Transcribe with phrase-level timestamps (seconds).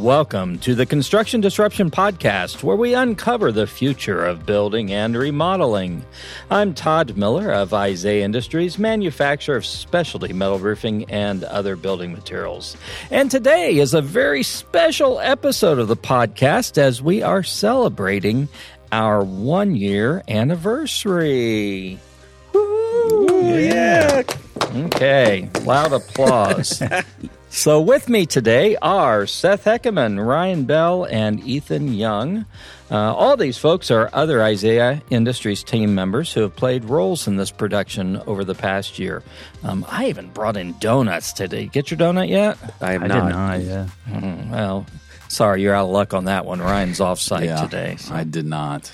[0.00, 6.06] Welcome to the Construction Disruption Podcast, where we uncover the future of building and remodeling.
[6.50, 12.78] I'm Todd Miller of Isaiah Industries, manufacturer of specialty metal roofing and other building materials.
[13.10, 18.48] And today is a very special episode of the podcast as we are celebrating
[18.90, 21.98] our one year anniversary.
[22.54, 24.22] Woo, yeah.
[24.62, 26.82] Okay, loud applause.
[27.52, 32.46] So, with me today are Seth Heckeman, Ryan Bell, and Ethan Young.
[32.90, 37.36] Uh, all these folks are other Isaiah Industries team members who have played roles in
[37.36, 39.22] this production over the past year.
[39.64, 41.66] Um, I even brought in donuts today.
[41.66, 42.56] Get your donut yet?
[42.80, 43.24] I have I not.
[43.24, 43.88] did not, yeah.
[44.08, 44.86] Mm, well,
[45.28, 46.60] sorry, you're out of luck on that one.
[46.60, 47.96] Ryan's off site Yeah, today.
[47.98, 48.92] so- I did not.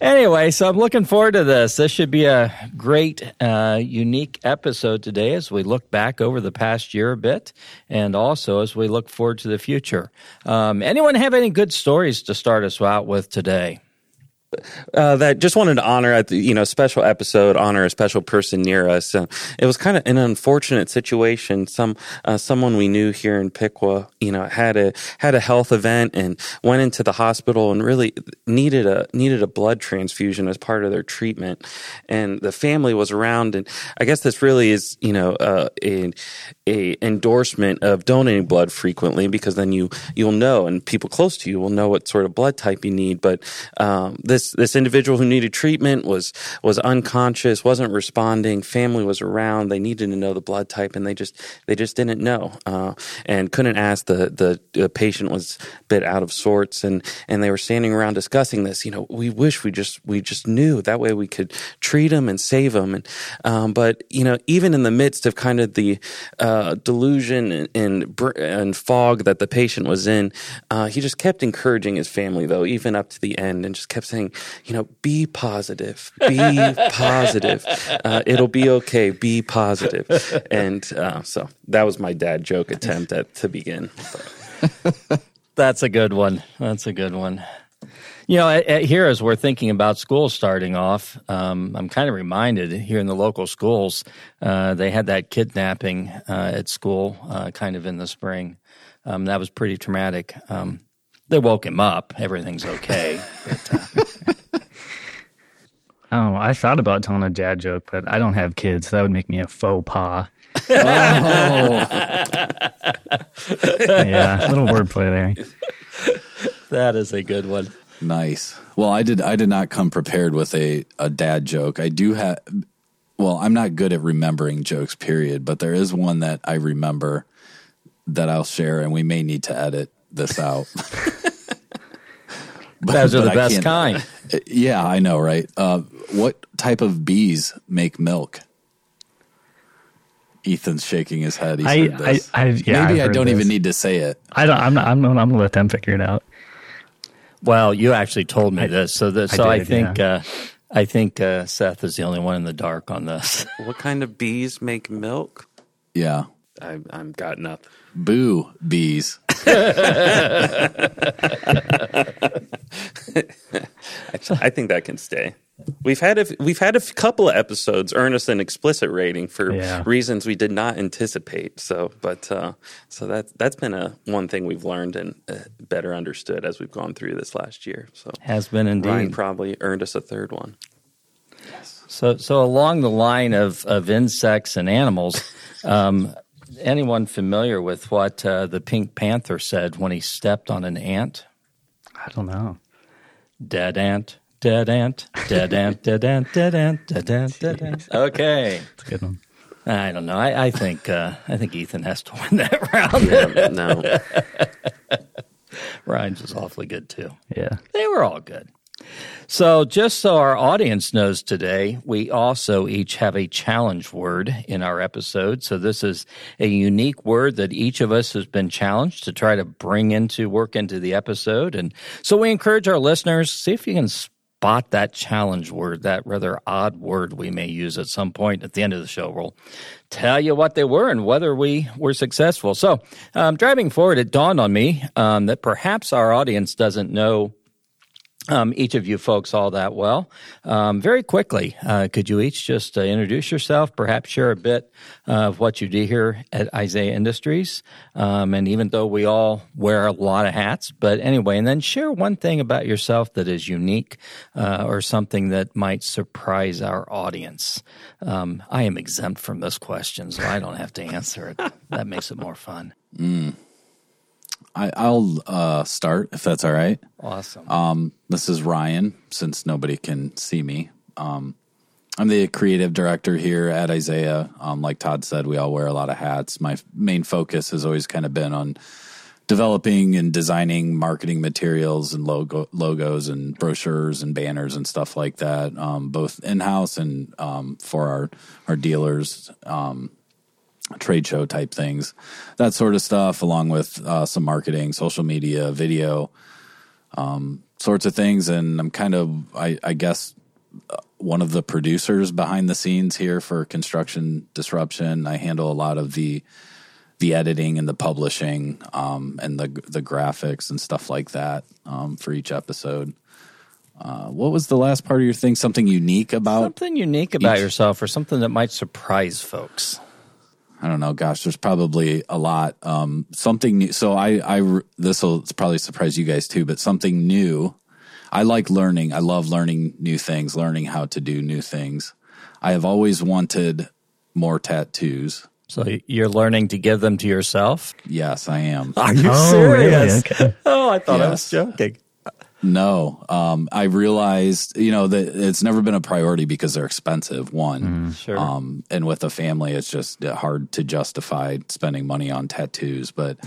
[0.00, 1.76] Anyway, so I'm looking forward to this.
[1.76, 6.52] This should be a great, uh, unique episode today as we look back over the
[6.52, 7.52] past year a bit,
[7.88, 10.10] and also as we look forward to the future.
[10.44, 13.80] Um, anyone have any good stories to start us out with today?
[14.94, 18.62] Uh, that just wanted to honor the you know special episode honor a special person
[18.62, 19.14] near us.
[19.14, 19.26] Uh,
[19.58, 21.66] it was kind of an unfortunate situation.
[21.66, 25.72] Some uh, someone we knew here in Piqua you know had a had a health
[25.72, 28.12] event and went into the hospital and really
[28.46, 31.64] needed a needed a blood transfusion as part of their treatment.
[32.08, 36.12] And the family was around and I guess this really is you know uh, a
[36.66, 41.50] a endorsement of donating blood frequently because then you you'll know and people close to
[41.50, 43.20] you will know what sort of blood type you need.
[43.20, 43.42] But
[43.78, 48.62] um, this this individual who needed treatment was was unconscious wasn't responding.
[48.62, 49.68] Family was around.
[49.68, 52.94] They needed to know the blood type and they just they just didn't know uh,
[53.24, 57.42] and couldn't ask the, the the patient was a bit out of sorts and and
[57.42, 58.84] they were standing around discussing this.
[58.84, 60.82] You know we wish we just we just knew.
[60.82, 63.08] That way we could treat them and save them and
[63.44, 65.98] um, but you know even in the midst of kind of the
[66.38, 70.32] uh, delusion and and, and fog that the patient was in
[70.70, 73.88] uh, he just kept encouraging his family though even up to the end and just
[73.88, 74.31] kept saying
[74.64, 77.64] you know be positive be positive
[78.04, 80.06] uh, it'll be okay be positive.
[80.50, 83.90] and uh, so that was my dad joke attempt at to begin
[85.54, 86.42] That's a good one.
[86.58, 87.44] That's a good one.
[88.26, 92.08] You know, at, at here as we're thinking about schools starting off, um, I'm kind
[92.08, 94.04] of reminded here in the local schools,
[94.40, 98.56] uh, they had that kidnapping uh, at school uh, kind of in the spring.
[99.04, 100.34] Um, that was pretty traumatic.
[100.48, 100.80] Um,
[101.32, 102.12] they woke him up.
[102.18, 103.18] Everything's okay.
[103.48, 104.58] But, uh,
[106.14, 108.88] Oh, I thought about telling a dad joke, but I don't have kids.
[108.88, 110.26] So that would make me a faux pas.
[110.68, 112.26] yeah,
[114.50, 115.34] little wordplay there.
[116.68, 117.72] that is a good one.
[118.02, 118.60] Nice.
[118.76, 119.22] Well, I did.
[119.22, 121.80] I did not come prepared with a a dad joke.
[121.80, 122.38] I do have.
[123.16, 124.94] Well, I'm not good at remembering jokes.
[124.94, 125.46] Period.
[125.46, 127.24] But there is one that I remember
[128.06, 130.66] that I'll share, and we may need to edit this out.
[132.84, 134.06] But- Those are but the I best kind.
[134.44, 135.48] Yeah, I know, right?
[135.56, 138.40] Uh, what type of bees make milk?
[140.44, 141.60] Ethan's shaking his head.
[141.60, 142.30] He's I, heard I, this.
[142.34, 143.34] I, yeah, Maybe I've I heard don't this.
[143.36, 144.20] even need to say it.
[144.32, 144.56] I don't.
[144.58, 144.88] I'm not.
[144.88, 146.24] I'm, I'm gonna let them figure it out.
[147.44, 150.14] Well, you actually told me this, so that, I so I, did, think yeah.
[150.14, 150.22] uh,
[150.72, 153.46] I think uh, Seth is the only one in the dark on this.
[153.64, 155.48] what kind of bees make milk
[155.94, 156.24] Yeah.
[156.60, 159.18] I, I'm got nothing Boo bees.
[164.40, 165.34] I think that can stay.
[165.84, 169.52] We've had a we've had a couple of episodes earn us an explicit rating for
[169.52, 169.82] Yeah.
[169.86, 171.60] reasons we did not anticipate.
[171.60, 172.52] So, but uh,
[172.88, 176.70] so that that's been a one thing we've learned and uh, better understood as we've
[176.70, 177.88] gone through this last year.
[177.92, 178.88] So, Has been indeed.
[178.88, 180.56] Ryan probably earned us a third one.
[181.50, 181.84] Yes.
[181.88, 185.22] So, so along the line of, of insects and animals,
[185.64, 186.14] um,
[186.60, 191.24] anyone familiar with what uh, the Pink Panther said when he stepped on an ant?
[191.94, 192.58] I don't know.
[193.46, 197.88] Dead ant, dead ant, dead ant, dead ant, dead ant, dead ant, dead ant.
[197.94, 199.20] Okay, It's a good one.
[199.66, 200.16] I don't know.
[200.18, 203.04] I, I think uh, I think Ethan has to win that round.
[203.06, 203.98] Yeah, no,
[205.86, 207.10] Ryan's was awfully good too.
[207.36, 207.58] Yeah.
[207.72, 208.48] They were all good.
[209.26, 214.62] So, just so our audience knows today, we also each have a challenge word in
[214.62, 215.42] our episode.
[215.42, 216.04] So, this is
[216.38, 220.28] a unique word that each of us has been challenged to try to bring into
[220.28, 221.54] work into the episode.
[221.54, 223.88] And so, we encourage our listeners see if you can
[224.42, 228.54] spot that challenge word, that rather odd word we may use at some point at
[228.54, 229.08] the end of the show.
[229.08, 229.36] We'll
[229.88, 232.56] tell you what they were and whether we were successful.
[232.56, 232.80] So,
[233.14, 237.32] um, driving forward, it dawned on me um, that perhaps our audience doesn't know
[238.28, 240.10] um, each of you folks all that well.
[240.44, 244.70] Um, very quickly, uh, could you each just uh, introduce yourself, perhaps share a bit
[245.06, 247.62] of what you do here at Isaiah Industries?
[247.94, 251.60] Um, and even though we all wear a lot of hats, but anyway, and then
[251.60, 253.96] share one thing about yourself that is unique
[254.36, 257.62] uh, or something that might surprise our audience.
[258.00, 261.52] Um, I am exempt from this question, so I don't have to answer it.
[261.70, 262.74] that makes it more fun.
[262.96, 263.34] Mm.
[264.54, 266.78] I, will uh, start if that's all right.
[267.00, 267.48] Awesome.
[267.48, 268.94] Um, this is Ryan.
[269.10, 271.34] Since nobody can see me, um,
[271.98, 274.30] I'm the creative director here at Isaiah.
[274.40, 276.40] Um, like Todd said, we all wear a lot of hats.
[276.40, 278.56] My main focus has always kind of been on
[279.26, 285.16] developing and designing marketing materials and logo logos and brochures and banners and stuff like
[285.16, 288.10] that, um, both in house and um, for our
[288.48, 289.30] our dealers.
[290.78, 291.94] Trade show type things,
[292.36, 296.10] that sort of stuff, along with uh, some marketing, social media, video,
[296.96, 298.28] um, sorts of things.
[298.28, 300.14] And I'm kind of, I, I guess,
[300.70, 305.06] uh, one of the producers behind the scenes here for Construction Disruption.
[305.06, 306.22] I handle a lot of the
[306.98, 311.96] the editing and the publishing um, and the the graphics and stuff like that um,
[311.96, 312.94] for each episode.
[313.80, 315.34] Uh, what was the last part of your thing?
[315.34, 319.80] Something unique about something unique about each, yourself, or something that might surprise folks.
[320.62, 320.92] I don't know.
[320.92, 322.56] Gosh, there's probably a lot.
[322.62, 323.72] Um, something new.
[323.72, 327.54] So I, I, this will probably surprise you guys too, but something new.
[328.12, 328.92] I like learning.
[328.92, 331.94] I love learning new things, learning how to do new things.
[332.40, 333.68] I have always wanted
[334.14, 335.26] more tattoos.
[335.48, 337.74] So you're learning to give them to yourself?
[337.84, 338.72] Yes, I am.
[338.76, 340.02] Are you oh, serious?
[340.20, 340.30] Really?
[340.30, 340.36] Okay.
[340.46, 341.06] Oh, I thought yes.
[341.06, 341.76] I was joking.
[342.42, 347.32] No, um, I realized, you know, that it's never been a priority because they're expensive.
[347.32, 348.18] One, mm, sure.
[348.18, 352.90] um, and with a family, it's just hard to justify spending money on tattoos.
[352.90, 353.18] But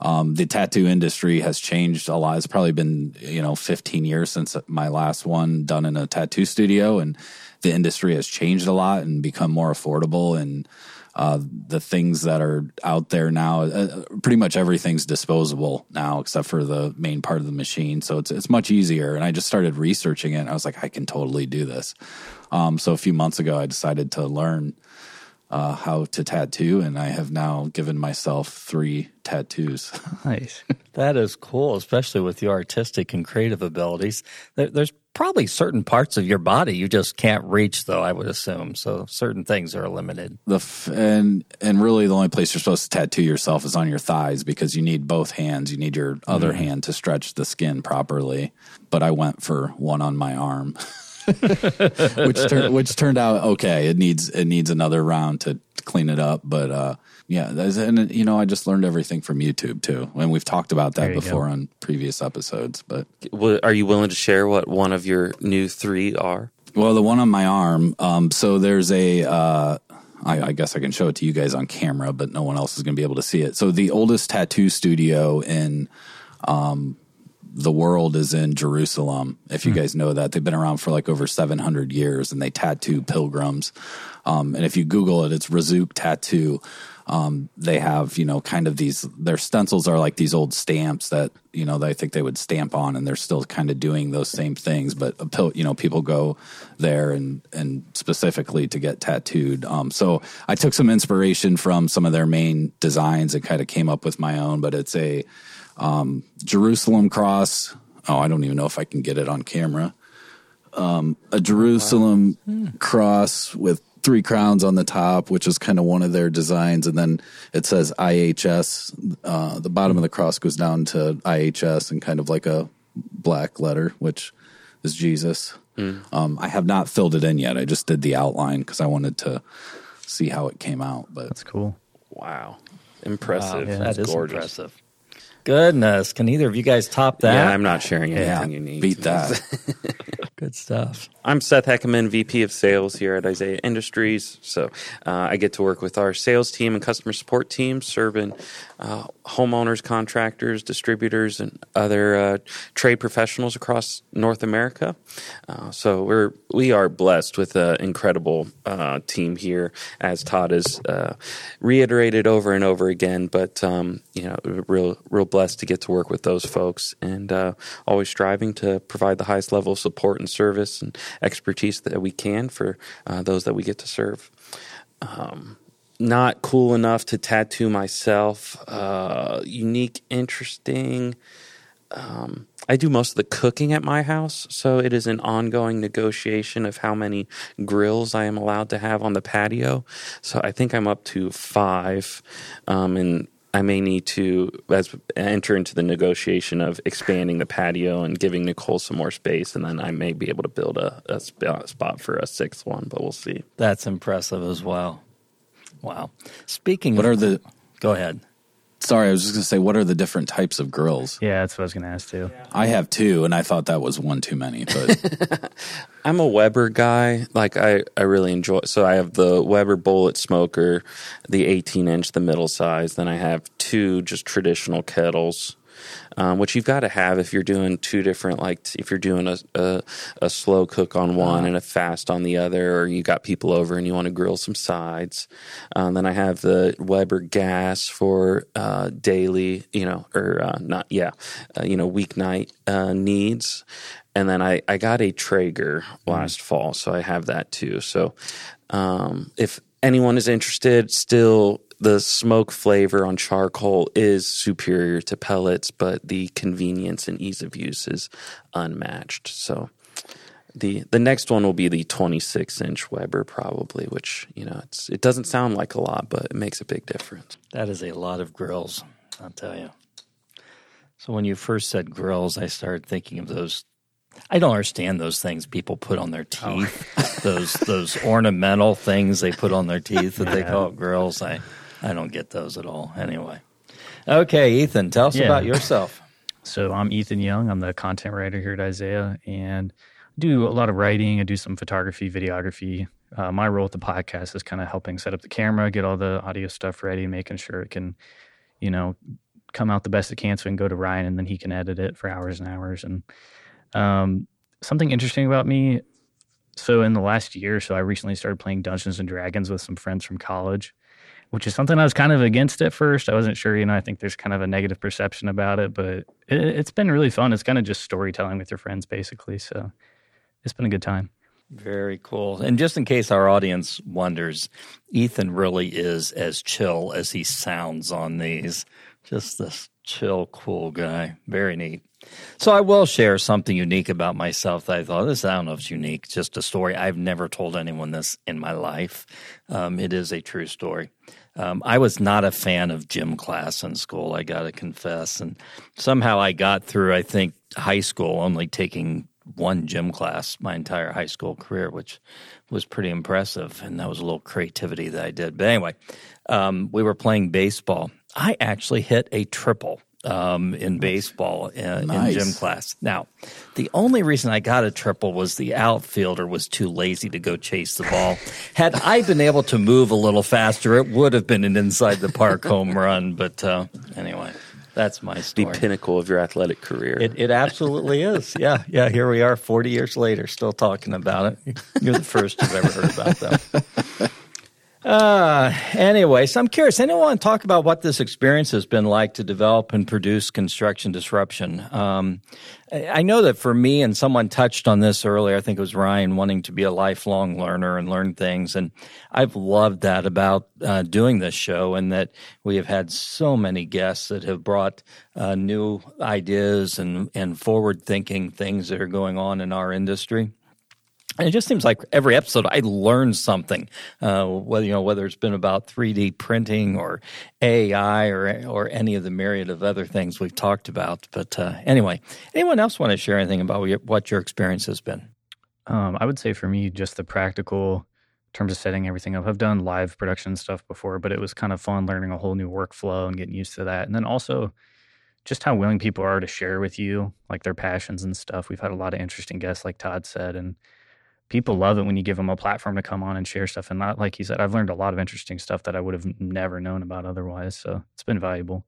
[0.00, 2.36] um, the tattoo industry has changed a lot.
[2.36, 6.44] It's probably been, you know, 15 years since my last one done in a tattoo
[6.44, 7.16] studio, and
[7.62, 10.68] the industry has changed a lot and become more affordable and
[11.16, 16.48] uh, the things that are out there now, uh, pretty much everything's disposable now, except
[16.48, 18.02] for the main part of the machine.
[18.02, 19.14] So it's it's much easier.
[19.14, 20.38] And I just started researching it.
[20.38, 21.94] and I was like, I can totally do this.
[22.50, 24.74] Um, so a few months ago, I decided to learn
[25.50, 29.92] uh, how to tattoo, and I have now given myself three tattoos.
[30.24, 30.64] nice.
[30.94, 34.24] That is cool, especially with your artistic and creative abilities.
[34.56, 38.02] There, there's probably certain parts of your body you just can't reach, though.
[38.02, 39.06] I would assume so.
[39.08, 40.38] Certain things are limited.
[40.46, 43.88] The f- and and really the only place you're supposed to tattoo yourself is on
[43.88, 45.70] your thighs because you need both hands.
[45.70, 46.56] You need your other mm.
[46.56, 48.52] hand to stretch the skin properly.
[48.90, 50.76] But I went for one on my arm.
[52.26, 53.88] which turned which turned out okay.
[53.88, 56.94] It needs it needs another round to clean it up, but uh,
[57.26, 60.96] yeah, and you know I just learned everything from YouTube too, and we've talked about
[60.96, 61.52] that before go.
[61.52, 62.82] on previous episodes.
[62.82, 63.06] But
[63.62, 66.50] are you willing to share what one of your new three are?
[66.74, 67.94] Well, the one on my arm.
[67.98, 69.24] Um, so there's a.
[69.24, 69.78] Uh,
[70.26, 72.56] I, I guess I can show it to you guys on camera, but no one
[72.56, 73.56] else is going to be able to see it.
[73.56, 75.88] So the oldest tattoo studio in
[76.48, 76.96] um,
[77.56, 79.38] the world is in Jerusalem.
[79.48, 79.76] If you mm.
[79.76, 83.72] guys know that, they've been around for like over 700 years and they tattoo pilgrims.
[84.26, 86.60] Um, and if you Google it, it's Razzouk Tattoo.
[87.06, 91.10] Um, they have, you know, kind of these, their stencils are like these old stamps
[91.10, 94.10] that, you know, I think they would stamp on and they're still kind of doing
[94.10, 94.94] those same things.
[94.94, 95.14] But,
[95.54, 96.36] you know, people go
[96.78, 99.64] there and, and specifically to get tattooed.
[99.64, 103.68] Um, so I took some inspiration from some of their main designs and kind of
[103.68, 105.24] came up with my own, but it's a,
[105.76, 107.74] um, Jerusalem cross.
[108.08, 109.94] Oh, I don't even know if I can get it on camera.
[110.72, 112.68] Um, a Jerusalem wow.
[112.78, 116.86] cross with three crowns on the top, which is kind of one of their designs,
[116.86, 117.20] and then
[117.52, 119.16] it says IHS.
[119.24, 122.68] Uh, the bottom of the cross goes down to IHS and kind of like a
[122.94, 124.32] black letter, which
[124.82, 125.54] is Jesus.
[125.76, 126.02] Mm.
[126.12, 127.56] Um, I have not filled it in yet.
[127.56, 129.42] I just did the outline because I wanted to
[130.06, 131.06] see how it came out.
[131.12, 131.76] But that's cool.
[132.10, 132.58] Wow,
[133.02, 133.66] impressive!
[133.66, 134.58] Wow, yeah, that is gorgeous.
[134.58, 134.82] impressive.
[135.44, 137.34] Goodness, can either of you guys top that?
[137.34, 138.80] Yeah, I'm not sharing anything yeah, you need.
[138.80, 139.42] Beat that.
[140.36, 141.10] Good stuff.
[141.22, 144.38] I'm Seth Heckerman, VP of Sales here at Isaiah Industries.
[144.40, 144.70] So
[145.04, 148.32] uh, I get to work with our sales team and customer support team, serving
[148.84, 152.38] uh, homeowners, contractors, distributors, and other uh,
[152.74, 154.94] trade professionals across North America.
[155.48, 159.72] Uh, so we're we are blessed with an incredible uh, team here,
[160.02, 161.14] as Todd has uh,
[161.60, 163.26] reiterated over and over again.
[163.26, 164.36] But um, you know,
[164.68, 167.54] real real blessed to get to work with those folks, and uh,
[167.86, 172.10] always striving to provide the highest level of support and service and expertise that we
[172.10, 172.76] can for
[173.06, 174.30] those that we get to serve.
[175.00, 175.56] Um,
[176.00, 178.56] not cool enough to tattoo myself.
[178.68, 181.14] Uh, unique, interesting.
[181.90, 185.80] um, I do most of the cooking at my house, so it is an ongoing
[185.80, 187.28] negotiation of how many
[187.64, 189.84] grills I am allowed to have on the patio.
[190.22, 192.22] So I think I'm up to five,
[192.66, 198.02] um, and I may need to as enter into the negotiation of expanding the patio
[198.02, 201.02] and giving Nicole some more space, and then I may be able to build a,
[201.06, 203.44] a spot for a sixth one, but we'll see.
[203.58, 205.03] That's impressive as well.
[205.84, 206.10] Wow.
[206.46, 207.40] Speaking, what of, are the?
[207.80, 208.20] Go ahead.
[208.80, 211.18] Sorry, I was just going to say, what are the different types of grills?
[211.22, 212.30] Yeah, that's what I was going to ask too.
[212.52, 214.66] I have two, and I thought that was one too many.
[214.66, 215.52] But
[216.04, 217.26] I'm a Weber guy.
[217.32, 218.60] Like I, I really enjoy.
[218.66, 220.84] So I have the Weber Bullet Smoker,
[221.28, 222.96] the 18 inch, the middle size.
[222.96, 225.56] Then I have two just traditional kettles
[226.16, 229.26] um, which you've got to have if you're doing two different, like if you're doing
[229.26, 229.82] a, a,
[230.22, 231.46] a slow cook on one uh-huh.
[231.46, 234.12] and a fast on the other, or you got people over and you want to
[234.12, 235.28] grill some sides.
[235.76, 240.86] Um, then I have the Weber gas for uh, daily, you know, or uh, not,
[240.90, 241.10] yeah,
[241.58, 243.64] uh, you know, weeknight uh, needs.
[244.14, 246.42] And then I, I got a Traeger last mm.
[246.42, 247.80] fall, so I have that too.
[247.80, 248.14] So
[248.70, 255.70] um, if anyone is interested, still the smoke flavor on charcoal is superior to pellets,
[255.70, 258.08] but the convenience and ease of use is
[258.54, 259.28] unmatched.
[259.28, 259.70] So
[260.54, 264.88] the the next one will be the 26 inch Weber probably, which you know it's
[264.88, 267.36] it doesn't sound like a lot, but it makes a big difference.
[267.52, 268.84] That is a lot of grills,
[269.20, 269.70] I'll tell you.
[270.98, 273.64] So when you first said grills, I started thinking of those
[274.30, 276.92] I don't understand those things people put on their teeth.
[276.96, 277.20] Oh.
[277.22, 280.34] those those ornamental things they put on their teeth that yeah.
[280.34, 281.20] they call grills.
[281.20, 281.40] I
[281.84, 282.92] I don't get those at all.
[282.96, 283.40] Anyway,
[284.08, 285.26] okay, Ethan, tell us yeah.
[285.26, 286.00] about yourself.
[286.46, 287.48] So I'm Ethan Young.
[287.48, 289.72] I'm the content writer here at Isaiah, and
[290.18, 291.18] do a lot of writing.
[291.18, 292.86] I do some photography, videography.
[293.16, 295.86] Uh, my role at the podcast is kind of helping set up the camera, get
[295.86, 297.96] all the audio stuff ready, making sure it can,
[298.60, 298.94] you know,
[299.54, 301.38] come out the best it can, so we can go to Ryan and then he
[301.38, 302.84] can edit it for hours and hours.
[302.84, 303.02] And
[303.72, 304.26] um,
[304.62, 305.80] something interesting about me.
[306.56, 309.76] So in the last year, so I recently started playing Dungeons and Dragons with some
[309.76, 310.74] friends from college,
[311.34, 313.08] which is something I was kind of against at first.
[313.08, 313.74] I wasn't sure, you know.
[313.74, 317.10] I think there's kind of a negative perception about it, but it, has been really
[317.10, 317.32] fun.
[317.32, 319.38] It's kind of just storytelling with your friends, basically.
[319.38, 319.72] So
[320.44, 321.10] it's been a good time.
[321.50, 322.40] Very cool.
[322.40, 324.48] And just in case our audience wonders,
[324.90, 328.64] Ethan really is as chill as he sounds on these.
[329.02, 331.16] Just this chill, cool guy.
[331.26, 331.82] Very neat.
[332.38, 335.24] So I will share something unique about myself that I thought this.
[335.24, 336.76] I don't know if it's unique, just a story.
[336.76, 339.06] I've never told anyone this in my life.
[339.48, 340.90] Um, it is a true story.
[341.36, 344.14] Um, I was not a fan of gym class in school.
[344.14, 345.36] I got to confess, and
[345.76, 346.94] somehow I got through.
[346.94, 352.00] I think high school only taking one gym class my entire high school career, which
[352.50, 353.62] was pretty impressive.
[353.64, 355.36] And that was a little creativity that I did.
[355.36, 355.74] But anyway,
[356.28, 357.90] um, we were playing baseball.
[358.14, 362.14] I actually hit a triple um, in baseball uh, in, nice.
[362.14, 362.76] in gym class.
[362.80, 363.06] Now,
[363.54, 367.36] the only reason I got a triple was the outfielder was too lazy to go
[367.36, 368.18] chase the ball.
[368.54, 371.96] Had I been able to move a little faster, it would have been an inside
[371.96, 373.14] the park home run.
[373.14, 374.32] But uh, anyway.
[374.74, 375.52] That's my story.
[375.52, 376.98] The pinnacle of your athletic career.
[377.00, 378.34] It, it absolutely is.
[378.44, 378.88] Yeah, yeah.
[378.88, 381.60] Here we are, forty years later, still talking about it.
[381.80, 384.10] You're the first who've ever heard about them.
[384.84, 386.78] Uh, anyway, so I'm curious.
[386.78, 390.30] Anyone want to talk about what this experience has been like to develop and produce
[390.30, 391.64] construction disruption?
[391.70, 392.20] Um,
[392.70, 395.74] I know that for me, and someone touched on this earlier, I think it was
[395.74, 398.56] Ryan wanting to be a lifelong learner and learn things.
[398.56, 398.72] And
[399.10, 402.12] I've loved that about uh, doing this show, and that
[402.42, 404.82] we have had so many guests that have brought
[405.16, 410.32] uh, new ideas and, and forward thinking things that are going on in our industry.
[411.18, 413.68] And it just seems like every episode I learn something,
[414.02, 417.00] uh, whether you know whether it's been about 3D printing or
[417.40, 421.06] AI or or any of the myriad of other things we've talked about.
[421.12, 422.00] But uh, anyway,
[422.34, 425.08] anyone else want to share anything about what your experience has been?
[425.66, 427.86] Um, I would say for me, just the practical
[428.34, 429.26] terms of setting everything up.
[429.26, 432.34] I've done live production stuff before, but it was kind of fun learning a whole
[432.34, 433.86] new workflow and getting used to that.
[433.86, 434.52] And then also
[435.24, 438.48] just how willing people are to share with you like their passions and stuff.
[438.48, 440.56] We've had a lot of interesting guests, like Todd said, and
[441.28, 443.70] people love it when you give them a platform to come on and share stuff.
[443.70, 445.94] And not like he said, I've learned a lot of interesting stuff that I would
[445.94, 447.56] have never known about otherwise.
[447.56, 448.64] So it's been valuable.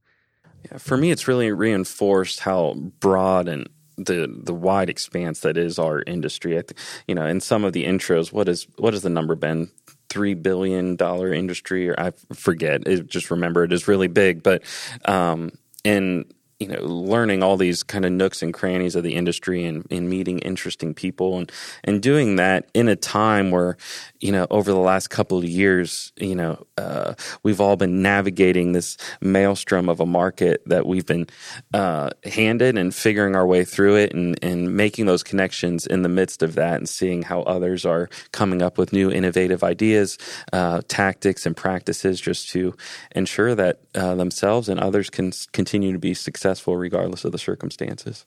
[0.70, 5.78] Yeah, for me, it's really reinforced how broad and the the wide expanse that is
[5.78, 6.58] our industry.
[6.58, 6.74] I th-
[7.06, 9.70] you know, in some of the intros, what is what has the number been?
[10.08, 12.86] Three billion dollar industry, or I forget.
[12.86, 14.42] It, just remember, it is really big.
[14.42, 14.62] But
[15.04, 15.52] um,
[15.84, 16.26] in
[16.58, 20.08] you know, learning all these kind of nooks and crannies of the industry and, and
[20.08, 21.52] meeting interesting people and,
[21.84, 23.76] and doing that in a time where,
[24.20, 28.72] you know, over the last couple of years, you know, uh, we've all been navigating
[28.72, 31.26] this maelstrom of a market that we've been
[31.74, 36.08] uh, handed and figuring our way through it and, and making those connections in the
[36.08, 40.16] midst of that and seeing how others are coming up with new innovative ideas,
[40.54, 42.74] uh, tactics, and practices just to
[43.14, 47.38] ensure that uh, themselves and others can continue to be successful successful regardless of the
[47.38, 48.24] circumstances.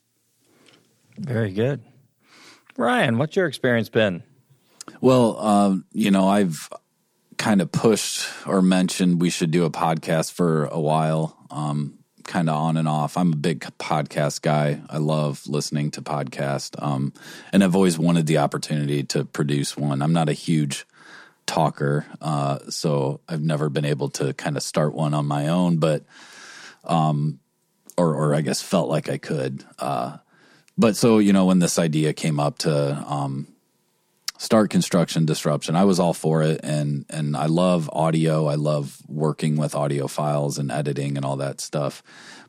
[1.18, 1.82] Very good.
[2.76, 4.24] Ryan, what's your experience been?
[5.00, 6.70] Well, um, you know, I've
[7.38, 12.50] kind of pushed or mentioned we should do a podcast for a while, um, kind
[12.50, 13.16] of on and off.
[13.16, 14.82] I'm a big podcast guy.
[14.90, 17.14] I love listening to podcasts, um,
[17.54, 20.02] and I've always wanted the opportunity to produce one.
[20.02, 20.86] I'm not a huge
[21.46, 25.78] talker, uh, so I've never been able to kind of start one on my own,
[25.78, 26.04] but
[26.84, 27.40] um,
[28.00, 29.64] or or I guess felt like I could.
[29.78, 30.18] Uh,
[30.78, 33.48] but so you know, when this idea came up to um,
[34.38, 38.48] start construction disruption, I was all for it, and and I love audio.
[38.48, 42.02] I love working with audio files and editing and all that stuff.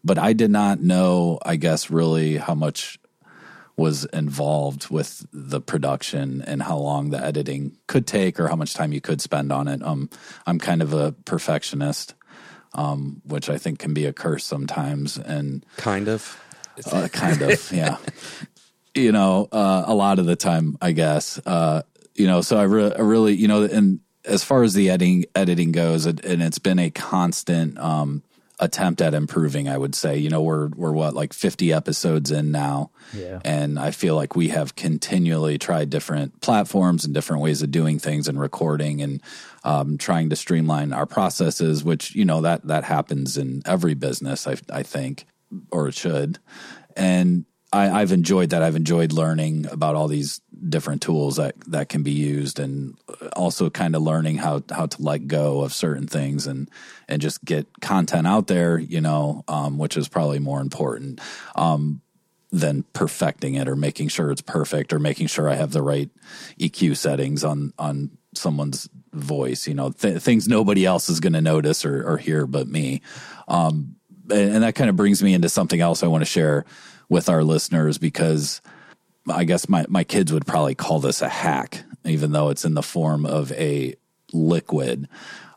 [0.03, 2.99] But I did not know, I guess, really how much
[3.77, 8.75] was involved with the production and how long the editing could take or how much
[8.75, 9.83] time you could spend on it.
[9.83, 10.11] Um,
[10.47, 12.15] I'm kind of a perfectionist
[12.75, 15.19] um, which I think can be a curse sometimes.
[15.19, 16.41] And kind of,
[16.91, 17.97] uh, kind of, yeah.
[18.95, 21.41] You know, uh, a lot of the time, I guess.
[21.45, 21.83] Uh,
[22.15, 25.25] you know, so I, re- I, really, you know, and as far as the editing
[25.35, 28.23] editing goes, it, and it's been a constant um,
[28.59, 29.69] attempt at improving.
[29.69, 33.41] I would say, you know, we're we're what like fifty episodes in now, yeah.
[33.45, 37.99] and I feel like we have continually tried different platforms and different ways of doing
[37.99, 39.23] things and recording and
[39.65, 44.47] um, trying to streamline our processes, which you know that that happens in every business,
[44.47, 45.27] I, I think,
[45.71, 46.39] or it should.
[46.97, 48.63] And I, have enjoyed that.
[48.63, 52.97] I've enjoyed learning about all these different tools that that can be used, and
[53.35, 56.69] also kind of learning how how to let go of certain things and
[57.09, 58.79] and just get content out there.
[58.79, 61.21] You know, um, which is probably more important.
[61.55, 62.03] Um,
[62.53, 66.11] than perfecting it or making sure it's perfect or making sure I have the right
[66.59, 71.41] EQ settings on on someone's voice, you know, th- things nobody else is going to
[71.41, 73.03] notice or, or, hear but me.
[73.49, 73.97] Um,
[74.31, 76.65] and, and, that kind of brings me into something else I want to share
[77.09, 78.61] with our listeners because
[79.29, 82.75] I guess my, my kids would probably call this a hack, even though it's in
[82.75, 83.95] the form of a
[84.33, 85.09] liquid.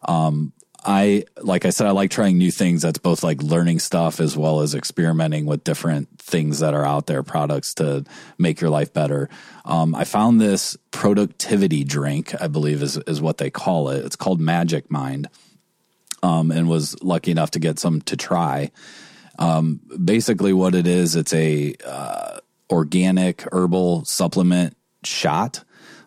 [0.07, 0.53] Um,
[0.85, 2.81] I like I said, I like trying new things.
[2.81, 7.05] That's both like learning stuff as well as experimenting with different things that are out
[7.05, 8.05] there, products to
[8.37, 9.29] make your life better.
[9.65, 14.05] Um, I found this productivity drink, I believe is is what they call it.
[14.05, 15.27] It's called Magic Mind,
[16.23, 18.71] um, and was lucky enough to get some to try.
[19.37, 25.63] Um, basically, what it is, it's a uh, organic herbal supplement shot.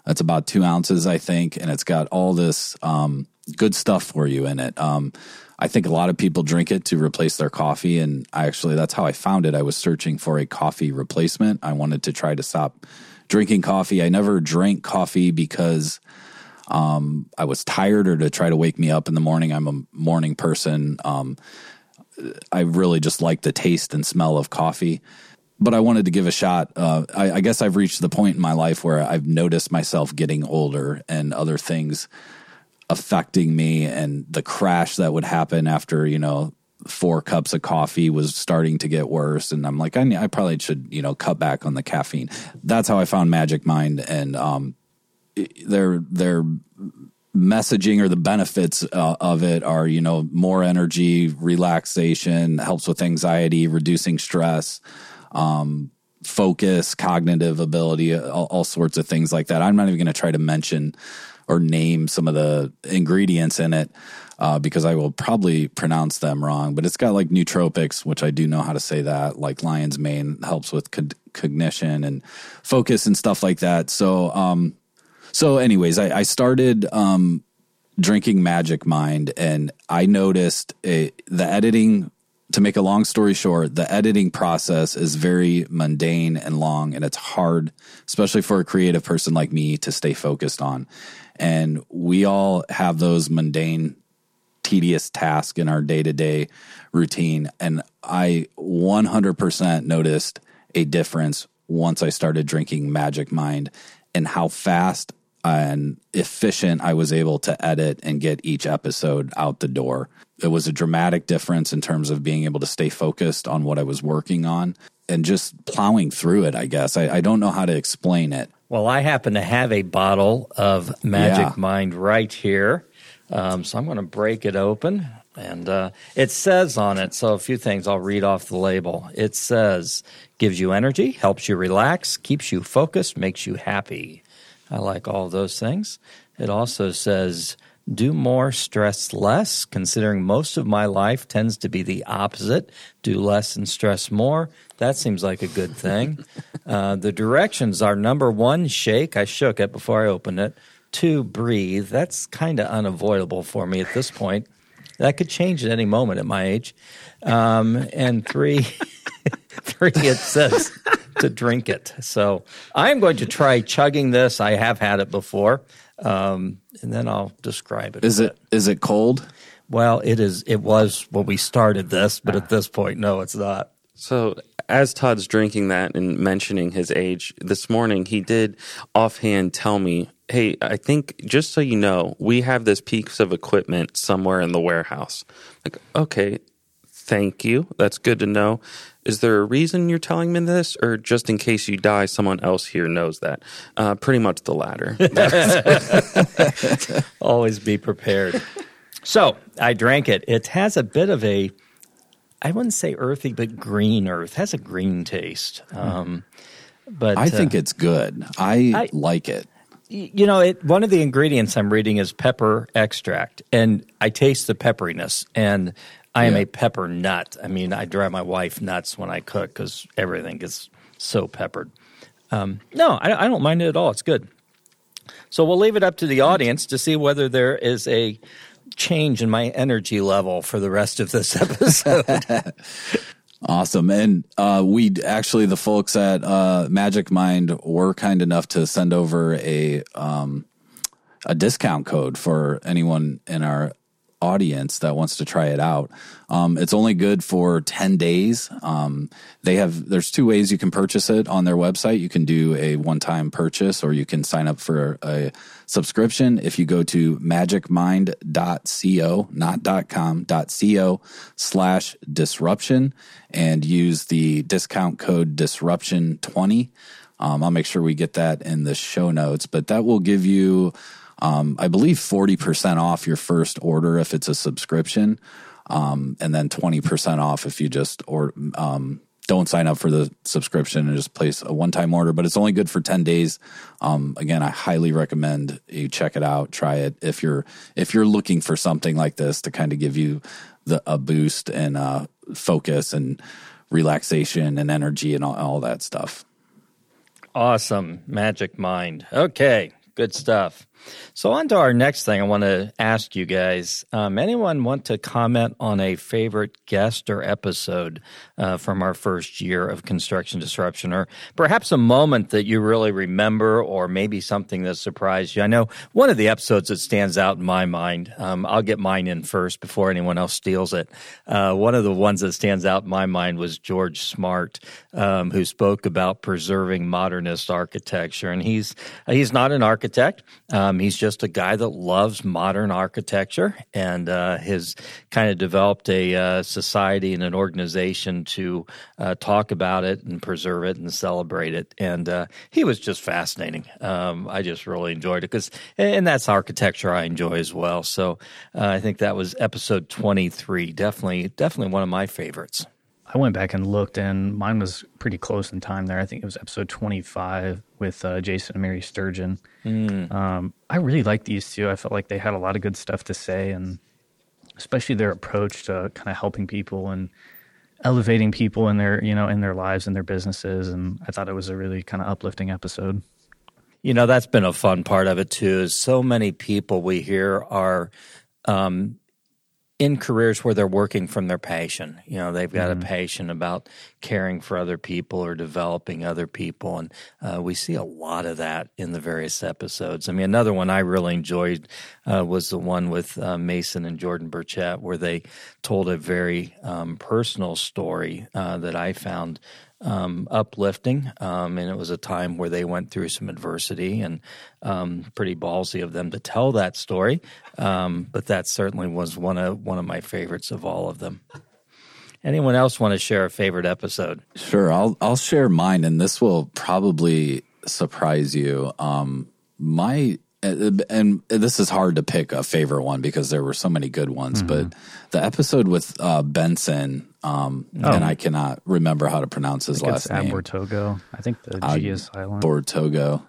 [0.07, 3.26] That's about two ounces, I think, and it's got all this um,
[3.57, 4.79] good stuff for you in it.
[4.79, 5.12] Um,
[5.59, 8.75] I think a lot of people drink it to replace their coffee, and I actually
[8.75, 9.55] that's how I found it.
[9.55, 11.61] I was searching for a coffee replacement.
[11.62, 12.87] I wanted to try to stop
[13.29, 14.03] drinking coffee.
[14.03, 15.99] I never drank coffee because
[16.69, 19.53] um, I was tired or to try to wake me up in the morning.
[19.53, 20.99] I'm a morning person.
[21.05, 21.37] Um,
[22.53, 25.01] I really just like the taste and smell of coffee.
[25.59, 26.73] But I wanted to give a shot.
[26.77, 30.14] Uh, I, I guess I've reached the point in my life where I've noticed myself
[30.14, 32.09] getting older and other things
[32.88, 36.55] affecting me and the crash that would happen after, you know,
[36.87, 39.51] four cups of coffee was starting to get worse.
[39.51, 42.29] And I'm like, I, I probably should, you know, cut back on the caffeine.
[42.62, 44.01] That's how I found Magic Mind.
[44.01, 44.77] And, um,
[45.66, 46.44] their, their
[47.35, 53.03] messaging or the benefits uh, of it are, you know, more energy, relaxation, helps with
[53.03, 54.81] anxiety, reducing stress,
[55.33, 55.90] um,
[56.22, 59.61] focus, cognitive ability, all, all sorts of things like that.
[59.61, 60.94] I'm not even going to try to mention
[61.48, 63.90] or name some of the ingredients in it
[64.38, 66.74] uh, because I will probably pronounce them wrong.
[66.74, 69.38] But it's got like nootropics, which I do know how to say that.
[69.38, 72.24] Like lion's mane helps with co- cognition and
[72.62, 73.90] focus and stuff like that.
[73.90, 74.74] So, um,
[75.32, 77.44] so anyways, I, I started um,
[77.98, 82.11] drinking Magic Mind, and I noticed the editing.
[82.52, 87.04] To make a long story short, the editing process is very mundane and long, and
[87.04, 87.72] it's hard,
[88.06, 90.87] especially for a creative person like me, to stay focused on.
[91.38, 93.96] And we all have those mundane,
[94.62, 96.49] tedious tasks in our day to day
[96.92, 97.51] routine.
[97.61, 100.40] And I 100% noticed
[100.75, 103.70] a difference once I started drinking Magic Mind
[104.14, 105.12] and how fast
[105.44, 110.09] and efficient I was able to edit and get each episode out the door.
[110.42, 113.79] It was a dramatic difference in terms of being able to stay focused on what
[113.79, 114.75] I was working on
[115.09, 116.96] and just plowing through it, I guess.
[116.96, 118.51] I, I don't know how to explain it.
[118.68, 121.55] Well, I happen to have a bottle of Magic yeah.
[121.57, 122.85] Mind right here.
[123.31, 125.09] Um, so I'm going to break it open.
[125.37, 129.09] And uh, it says on it, so a few things I'll read off the label.
[129.14, 130.02] It says,
[130.38, 134.22] gives you energy, helps you relax, keeps you focused, makes you happy.
[134.70, 135.98] I like all those things.
[136.38, 137.57] It also says,
[137.92, 142.70] do more, stress less, considering most of my life tends to be the opposite.
[143.03, 144.51] Do less and stress more.
[144.79, 146.25] That seems like a good thing.
[146.66, 149.16] uh, the directions are number one, shake.
[149.16, 150.57] I shook it before I opened it.
[150.90, 151.88] Two, breathe.
[151.88, 154.49] That's kind of unavoidable for me at this point.
[154.99, 156.75] That could change at any moment at my age.
[157.22, 158.62] Um, and three,
[159.49, 160.77] three, it says
[161.18, 161.94] to drink it.
[162.01, 162.44] So
[162.75, 164.40] I'm going to try chugging this.
[164.40, 165.62] I have had it before,
[165.99, 168.04] um, and then I'll describe it.
[168.04, 169.26] Is it is it cold?
[169.68, 170.42] Well, it is.
[170.44, 172.46] It was when we started this, but at ah.
[172.48, 173.70] this point, no, it's not.
[173.94, 174.36] So,
[174.68, 178.56] as Todd's drinking that and mentioning his age this morning, he did
[178.94, 183.32] offhand tell me, Hey, I think just so you know, we have this piece of
[183.32, 185.24] equipment somewhere in the warehouse.
[185.64, 186.38] Like, okay,
[186.88, 187.66] thank you.
[187.78, 188.60] That's good to know.
[189.07, 192.40] Is there a reason you're telling me this, or just in case you die, someone
[192.40, 193.42] else here knows that?
[193.77, 194.97] Uh, pretty much the latter.
[197.21, 198.42] Always be prepared.
[199.03, 200.25] So I drank it.
[200.27, 201.51] It has a bit of a,
[202.42, 204.33] I wouldn't say earthy, but green earth.
[204.33, 205.62] It has a green taste.
[205.73, 206.25] Um,
[206.88, 208.25] but I think uh, it's good.
[208.38, 209.47] I, I like it
[209.88, 214.47] you know, it, one of the ingredients I'm reading is pepper extract, and I taste
[214.47, 215.27] the pepperiness.
[215.35, 215.75] And
[216.16, 216.40] I am yeah.
[216.40, 217.37] a pepper nut.
[217.42, 221.70] I mean, I drive my wife nuts when I cook because everything gets so peppered.
[222.31, 223.90] Um, no, I, I don't mind it at all.
[223.90, 224.26] It's good.
[225.29, 228.18] So we'll leave it up to the audience to see whether there is a
[228.76, 232.05] change in my energy level for the rest of this episode.
[233.46, 233.90] awesome.
[233.90, 238.94] And uh, we actually, the folks at uh, Magic Mind were kind enough to send
[238.94, 240.46] over a um,
[241.26, 243.72] a discount code for anyone in our
[244.22, 245.90] audience that wants to try it out.
[246.29, 248.50] Um, it's only good for 10 days.
[248.62, 249.11] Um,
[249.42, 252.00] they have, there's two ways you can purchase it on their website.
[252.00, 255.31] You can do a one time purchase or you can sign up for a
[255.66, 256.40] subscription.
[256.42, 261.00] If you go to magicmind.co, not .com, .co
[261.37, 262.94] slash disruption
[263.31, 266.72] and use the discount code disruption 20.
[267.18, 270.26] Um, I'll make sure we get that in the show notes, but that will give
[270.26, 270.72] you
[271.20, 275.18] um, I believe 40% off your first order if it's a subscription,
[275.68, 280.12] um, and then 20% off if you just or um, don't sign up for the
[280.24, 282.12] subscription and just place a one time order.
[282.12, 283.38] But it's only good for 10 days.
[283.81, 288.07] Um, again, I highly recommend you check it out, try it if you're if you're
[288.07, 290.20] looking for something like this to kind of give you
[290.64, 293.20] the a boost and uh, focus and
[293.70, 296.24] relaxation and energy and all, all that stuff.
[297.35, 298.02] Awesome.
[298.07, 299.07] Magic Mind.
[299.12, 299.72] Okay.
[299.94, 300.66] Good stuff.
[301.14, 303.84] So, on to our next thing I want to ask you guys.
[303.92, 308.00] Um, anyone want to comment on a favorite guest or episode
[308.36, 312.92] uh, from our first year of Construction Disruption, or perhaps a moment that you really
[312.92, 315.42] remember, or maybe something that surprised you?
[315.42, 318.78] I know one of the episodes that stands out in my mind, um, I'll get
[318.78, 320.90] mine in first before anyone else steals it.
[321.26, 324.60] Uh, one of the ones that stands out in my mind was George Smart,
[324.92, 328.30] um, who spoke about preserving modernist architecture.
[328.30, 328.74] And he's,
[329.06, 330.22] he's not an architect.
[330.52, 334.74] Um, um, he's just a guy that loves modern architecture and uh, has
[335.11, 338.66] kind of developed a uh, society and an organization to
[338.98, 341.74] uh, talk about it and preserve it and celebrate it.
[341.79, 343.64] And uh, he was just fascinating.
[343.81, 347.83] Um, I just really enjoyed it because, and that's architecture I enjoy as well.
[347.85, 348.18] So
[348.55, 350.72] uh, I think that was episode 23.
[350.72, 352.66] Definitely, definitely one of my favorites.
[353.16, 355.98] I went back and looked, and mine was pretty close in time there.
[355.98, 359.38] I think it was episode 25 with uh, Jason and Mary Sturgeon.
[359.64, 360.12] Mm.
[360.12, 361.70] Um, I really liked these two.
[361.70, 363.79] I felt like they had a lot of good stuff to say, and
[364.59, 367.09] especially their approach to kind of helping people and
[367.83, 370.68] elevating people in their, you know, in their lives and their businesses.
[370.68, 373.02] And I thought it was a really kind of uplifting episode.
[373.81, 375.61] You know, that's been a fun part of it too.
[375.61, 377.90] Is so many people we hear are
[378.44, 378.98] um,
[379.78, 382.00] in careers where they're working from their passion.
[382.06, 382.82] You know, they've got mm-hmm.
[382.82, 383.68] a passion about
[384.00, 386.78] caring for other people or developing other people.
[386.78, 390.08] And uh, we see a lot of that in the various episodes.
[390.08, 391.68] I mean, another one I really enjoyed
[392.10, 395.22] uh, was the one with uh, Mason and Jordan Burchett, where they
[395.60, 399.40] told a very um, personal story uh, that I found
[399.80, 404.20] um, uplifting, um, and it was a time where they went through some adversity, and
[404.62, 407.20] um, pretty ballsy of them to tell that story.
[407.58, 411.20] Um, but that certainly was one of one of my favorites of all of them.
[412.24, 414.22] Anyone else want to share a favorite episode?
[414.34, 418.72] Sure, I'll I'll share mine, and this will probably surprise you.
[418.78, 423.68] Um, my and this is hard to pick a favorite one because there were so
[423.68, 424.68] many good ones, mm-hmm.
[424.68, 424.78] but
[425.10, 427.92] the episode with uh, Benson, um, oh.
[427.92, 430.30] and I cannot remember how to pronounce his last name.
[430.30, 431.00] Abortogo.
[431.12, 432.44] I think the G is silent.
[432.44, 433.22] Bortogo.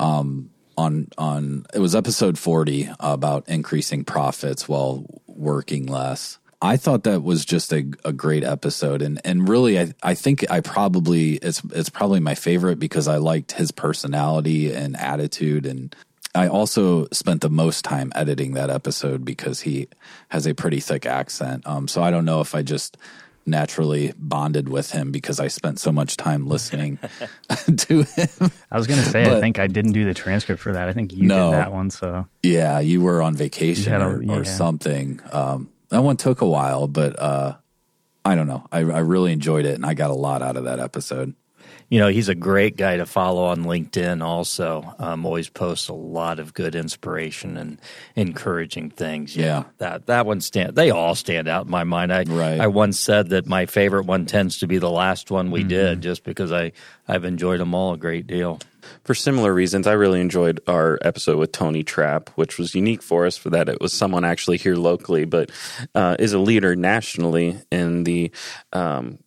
[0.00, 6.38] Um, on on it was episode forty about increasing profits while working less.
[6.60, 10.50] I thought that was just a, a great episode, and and really, I, I think
[10.50, 15.94] I probably it's it's probably my favorite because I liked his personality and attitude, and
[16.34, 19.88] I also spent the most time editing that episode because he
[20.30, 21.66] has a pretty thick accent.
[21.66, 22.96] Um, so I don't know if I just
[23.44, 26.98] naturally bonded with him because I spent so much time listening
[27.76, 28.50] to him.
[28.70, 30.88] I was going to say, but, I think I didn't do the transcript for that.
[30.88, 31.90] I think you no, did that one.
[31.90, 34.32] So yeah, you were on vacation a, or, yeah.
[34.32, 35.20] or, something.
[35.32, 37.56] Um, that one took a while, but uh,
[38.24, 38.66] I don't know.
[38.72, 41.34] I, I really enjoyed it, and I got a lot out of that episode
[41.92, 44.24] you know, he's a great guy to follow on LinkedIn.
[44.24, 47.78] Also, um, always posts a lot of good inspiration and
[48.16, 49.36] encouraging things.
[49.36, 49.64] Yeah, yeah.
[49.76, 50.74] that that one stand.
[50.74, 52.10] They all stand out in my mind.
[52.10, 52.58] I right.
[52.58, 55.68] I once said that my favorite one tends to be the last one we mm-hmm.
[55.68, 56.72] did, just because I
[57.06, 58.58] I've enjoyed them all a great deal.
[59.04, 63.26] For similar reasons, I really enjoyed our episode with Tony Trapp, which was unique for
[63.26, 65.50] us for that it was someone actually here locally, but
[65.94, 68.32] uh, is a leader nationally in the
[68.72, 69.18] um,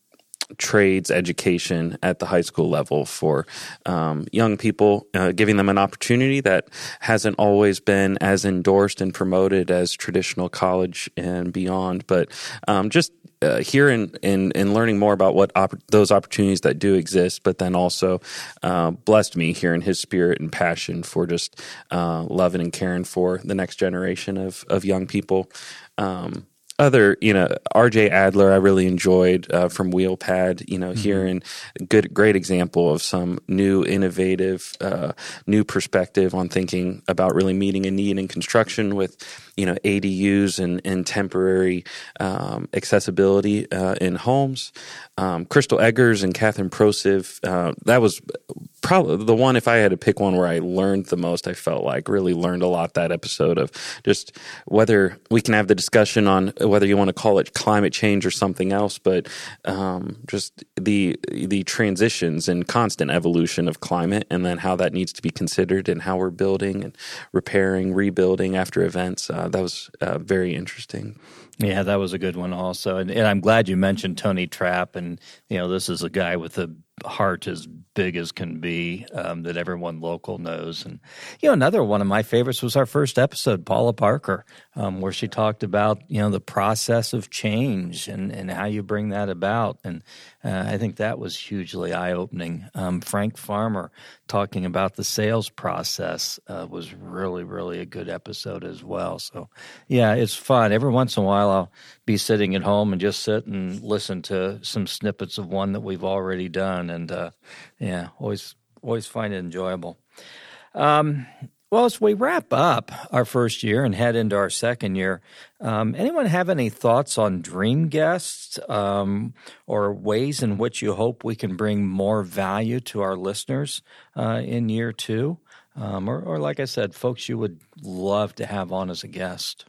[0.57, 3.45] trades education at the high school level for
[3.85, 6.67] um, young people, uh, giving them an opportunity that
[6.99, 12.05] hasn't always been as endorsed and promoted as traditional college and beyond.
[12.07, 12.29] But
[12.67, 17.43] um, just uh, hearing and learning more about what op- those opportunities that do exist,
[17.43, 18.21] but then also
[18.63, 23.39] uh, blessed me hearing his spirit and passion for just uh, loving and caring for
[23.43, 25.49] the next generation of, of young people.
[25.97, 26.45] Um,
[26.77, 30.99] other, you know, RJ Adler, I really enjoyed uh, from Wheelpad, you know, mm-hmm.
[30.99, 31.43] hearing
[31.87, 35.13] good, great example of some new, innovative, uh,
[35.47, 39.17] new perspective on thinking about really meeting a need in construction with,
[39.57, 41.83] you know, ADUs and, and temporary
[42.19, 44.73] um, accessibility uh, in homes.
[45.17, 48.21] Um, Crystal Eggers and Catherine Prosiv, uh, that was
[48.81, 51.53] probably the one, if I had to pick one where I learned the most, I
[51.53, 53.71] felt like really learned a lot that episode of
[54.03, 57.93] just whether we can have the discussion on whether you want to call it climate
[57.93, 59.27] change or something else, but
[59.65, 65.11] um, just the the transitions and constant evolution of climate and then how that needs
[65.13, 66.97] to be considered and how we're building and
[67.31, 69.29] repairing, rebuilding after events.
[69.29, 71.19] Uh, that was uh, very interesting.
[71.57, 72.97] Yeah, that was a good one also.
[72.97, 74.95] And, and, I'm glad you mentioned Tony Trapp.
[74.95, 79.05] And, you know, this is a guy with a heart as big as can be
[79.13, 80.85] um, that everyone local knows.
[80.85, 80.99] And,
[81.39, 85.13] you know, another one of my favorites was our first episode, Paula Parker, um, where
[85.13, 89.29] she talked about, you know, the process of change and, and how you bring that
[89.29, 89.79] about.
[89.83, 90.03] And
[90.43, 92.65] uh, I think that was hugely eye opening.
[92.75, 93.91] Um, Frank Farmer
[94.27, 99.19] talking about the sales process uh, was really, really a good episode as well.
[99.19, 99.49] So,
[99.87, 100.71] yeah, it's fun.
[100.73, 101.71] Every once in a while, I'll
[102.05, 105.81] be sitting at home and just sit and listen to some snippets of one that
[105.81, 106.84] we've already done.
[106.89, 107.31] And uh,
[107.79, 109.97] yeah, always, always find it enjoyable.
[110.73, 111.25] Um,
[111.71, 115.21] well, as we wrap up our first year and head into our second year,
[115.59, 119.33] um, anyone have any thoughts on dream guests um,
[119.65, 123.81] or ways in which you hope we can bring more value to our listeners
[124.15, 125.39] uh, in year two?
[125.75, 129.09] Um, or, or, like I said, folks you would love to have on as a
[129.09, 129.65] guest?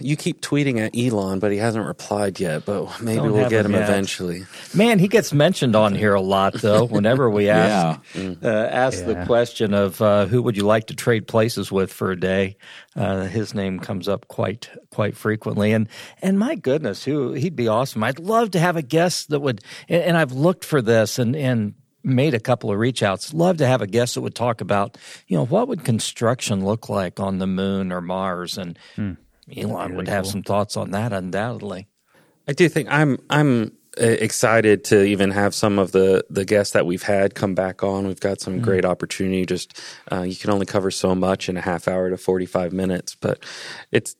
[0.00, 2.64] You keep tweeting at Elon, but he hasn't replied yet.
[2.64, 4.44] But maybe Don't we'll get him, him eventually.
[4.74, 6.84] Man, he gets mentioned on here a lot, though.
[6.84, 8.34] Whenever we ask yeah.
[8.42, 9.06] uh, ask yeah.
[9.06, 12.56] the question of uh, who would you like to trade places with for a day,
[12.96, 15.72] uh, his name comes up quite quite frequently.
[15.72, 15.88] And
[16.22, 18.04] and my goodness, who he'd be awesome.
[18.04, 19.62] I'd love to have a guest that would.
[19.88, 23.34] And, and I've looked for this and and made a couple of reach outs.
[23.34, 26.88] Love to have a guest that would talk about, you know, what would construction look
[26.88, 28.78] like on the moon or Mars and.
[28.96, 29.12] Hmm
[29.56, 30.32] Elon would have cool.
[30.32, 31.88] some thoughts on that, undoubtedly.
[32.46, 36.86] I do think I'm I'm excited to even have some of the the guests that
[36.86, 38.06] we've had come back on.
[38.06, 38.64] We've got some mm-hmm.
[38.64, 39.46] great opportunity.
[39.46, 39.80] Just
[40.10, 43.14] uh, you can only cover so much in a half hour to forty five minutes,
[43.14, 43.42] but
[43.92, 44.16] it's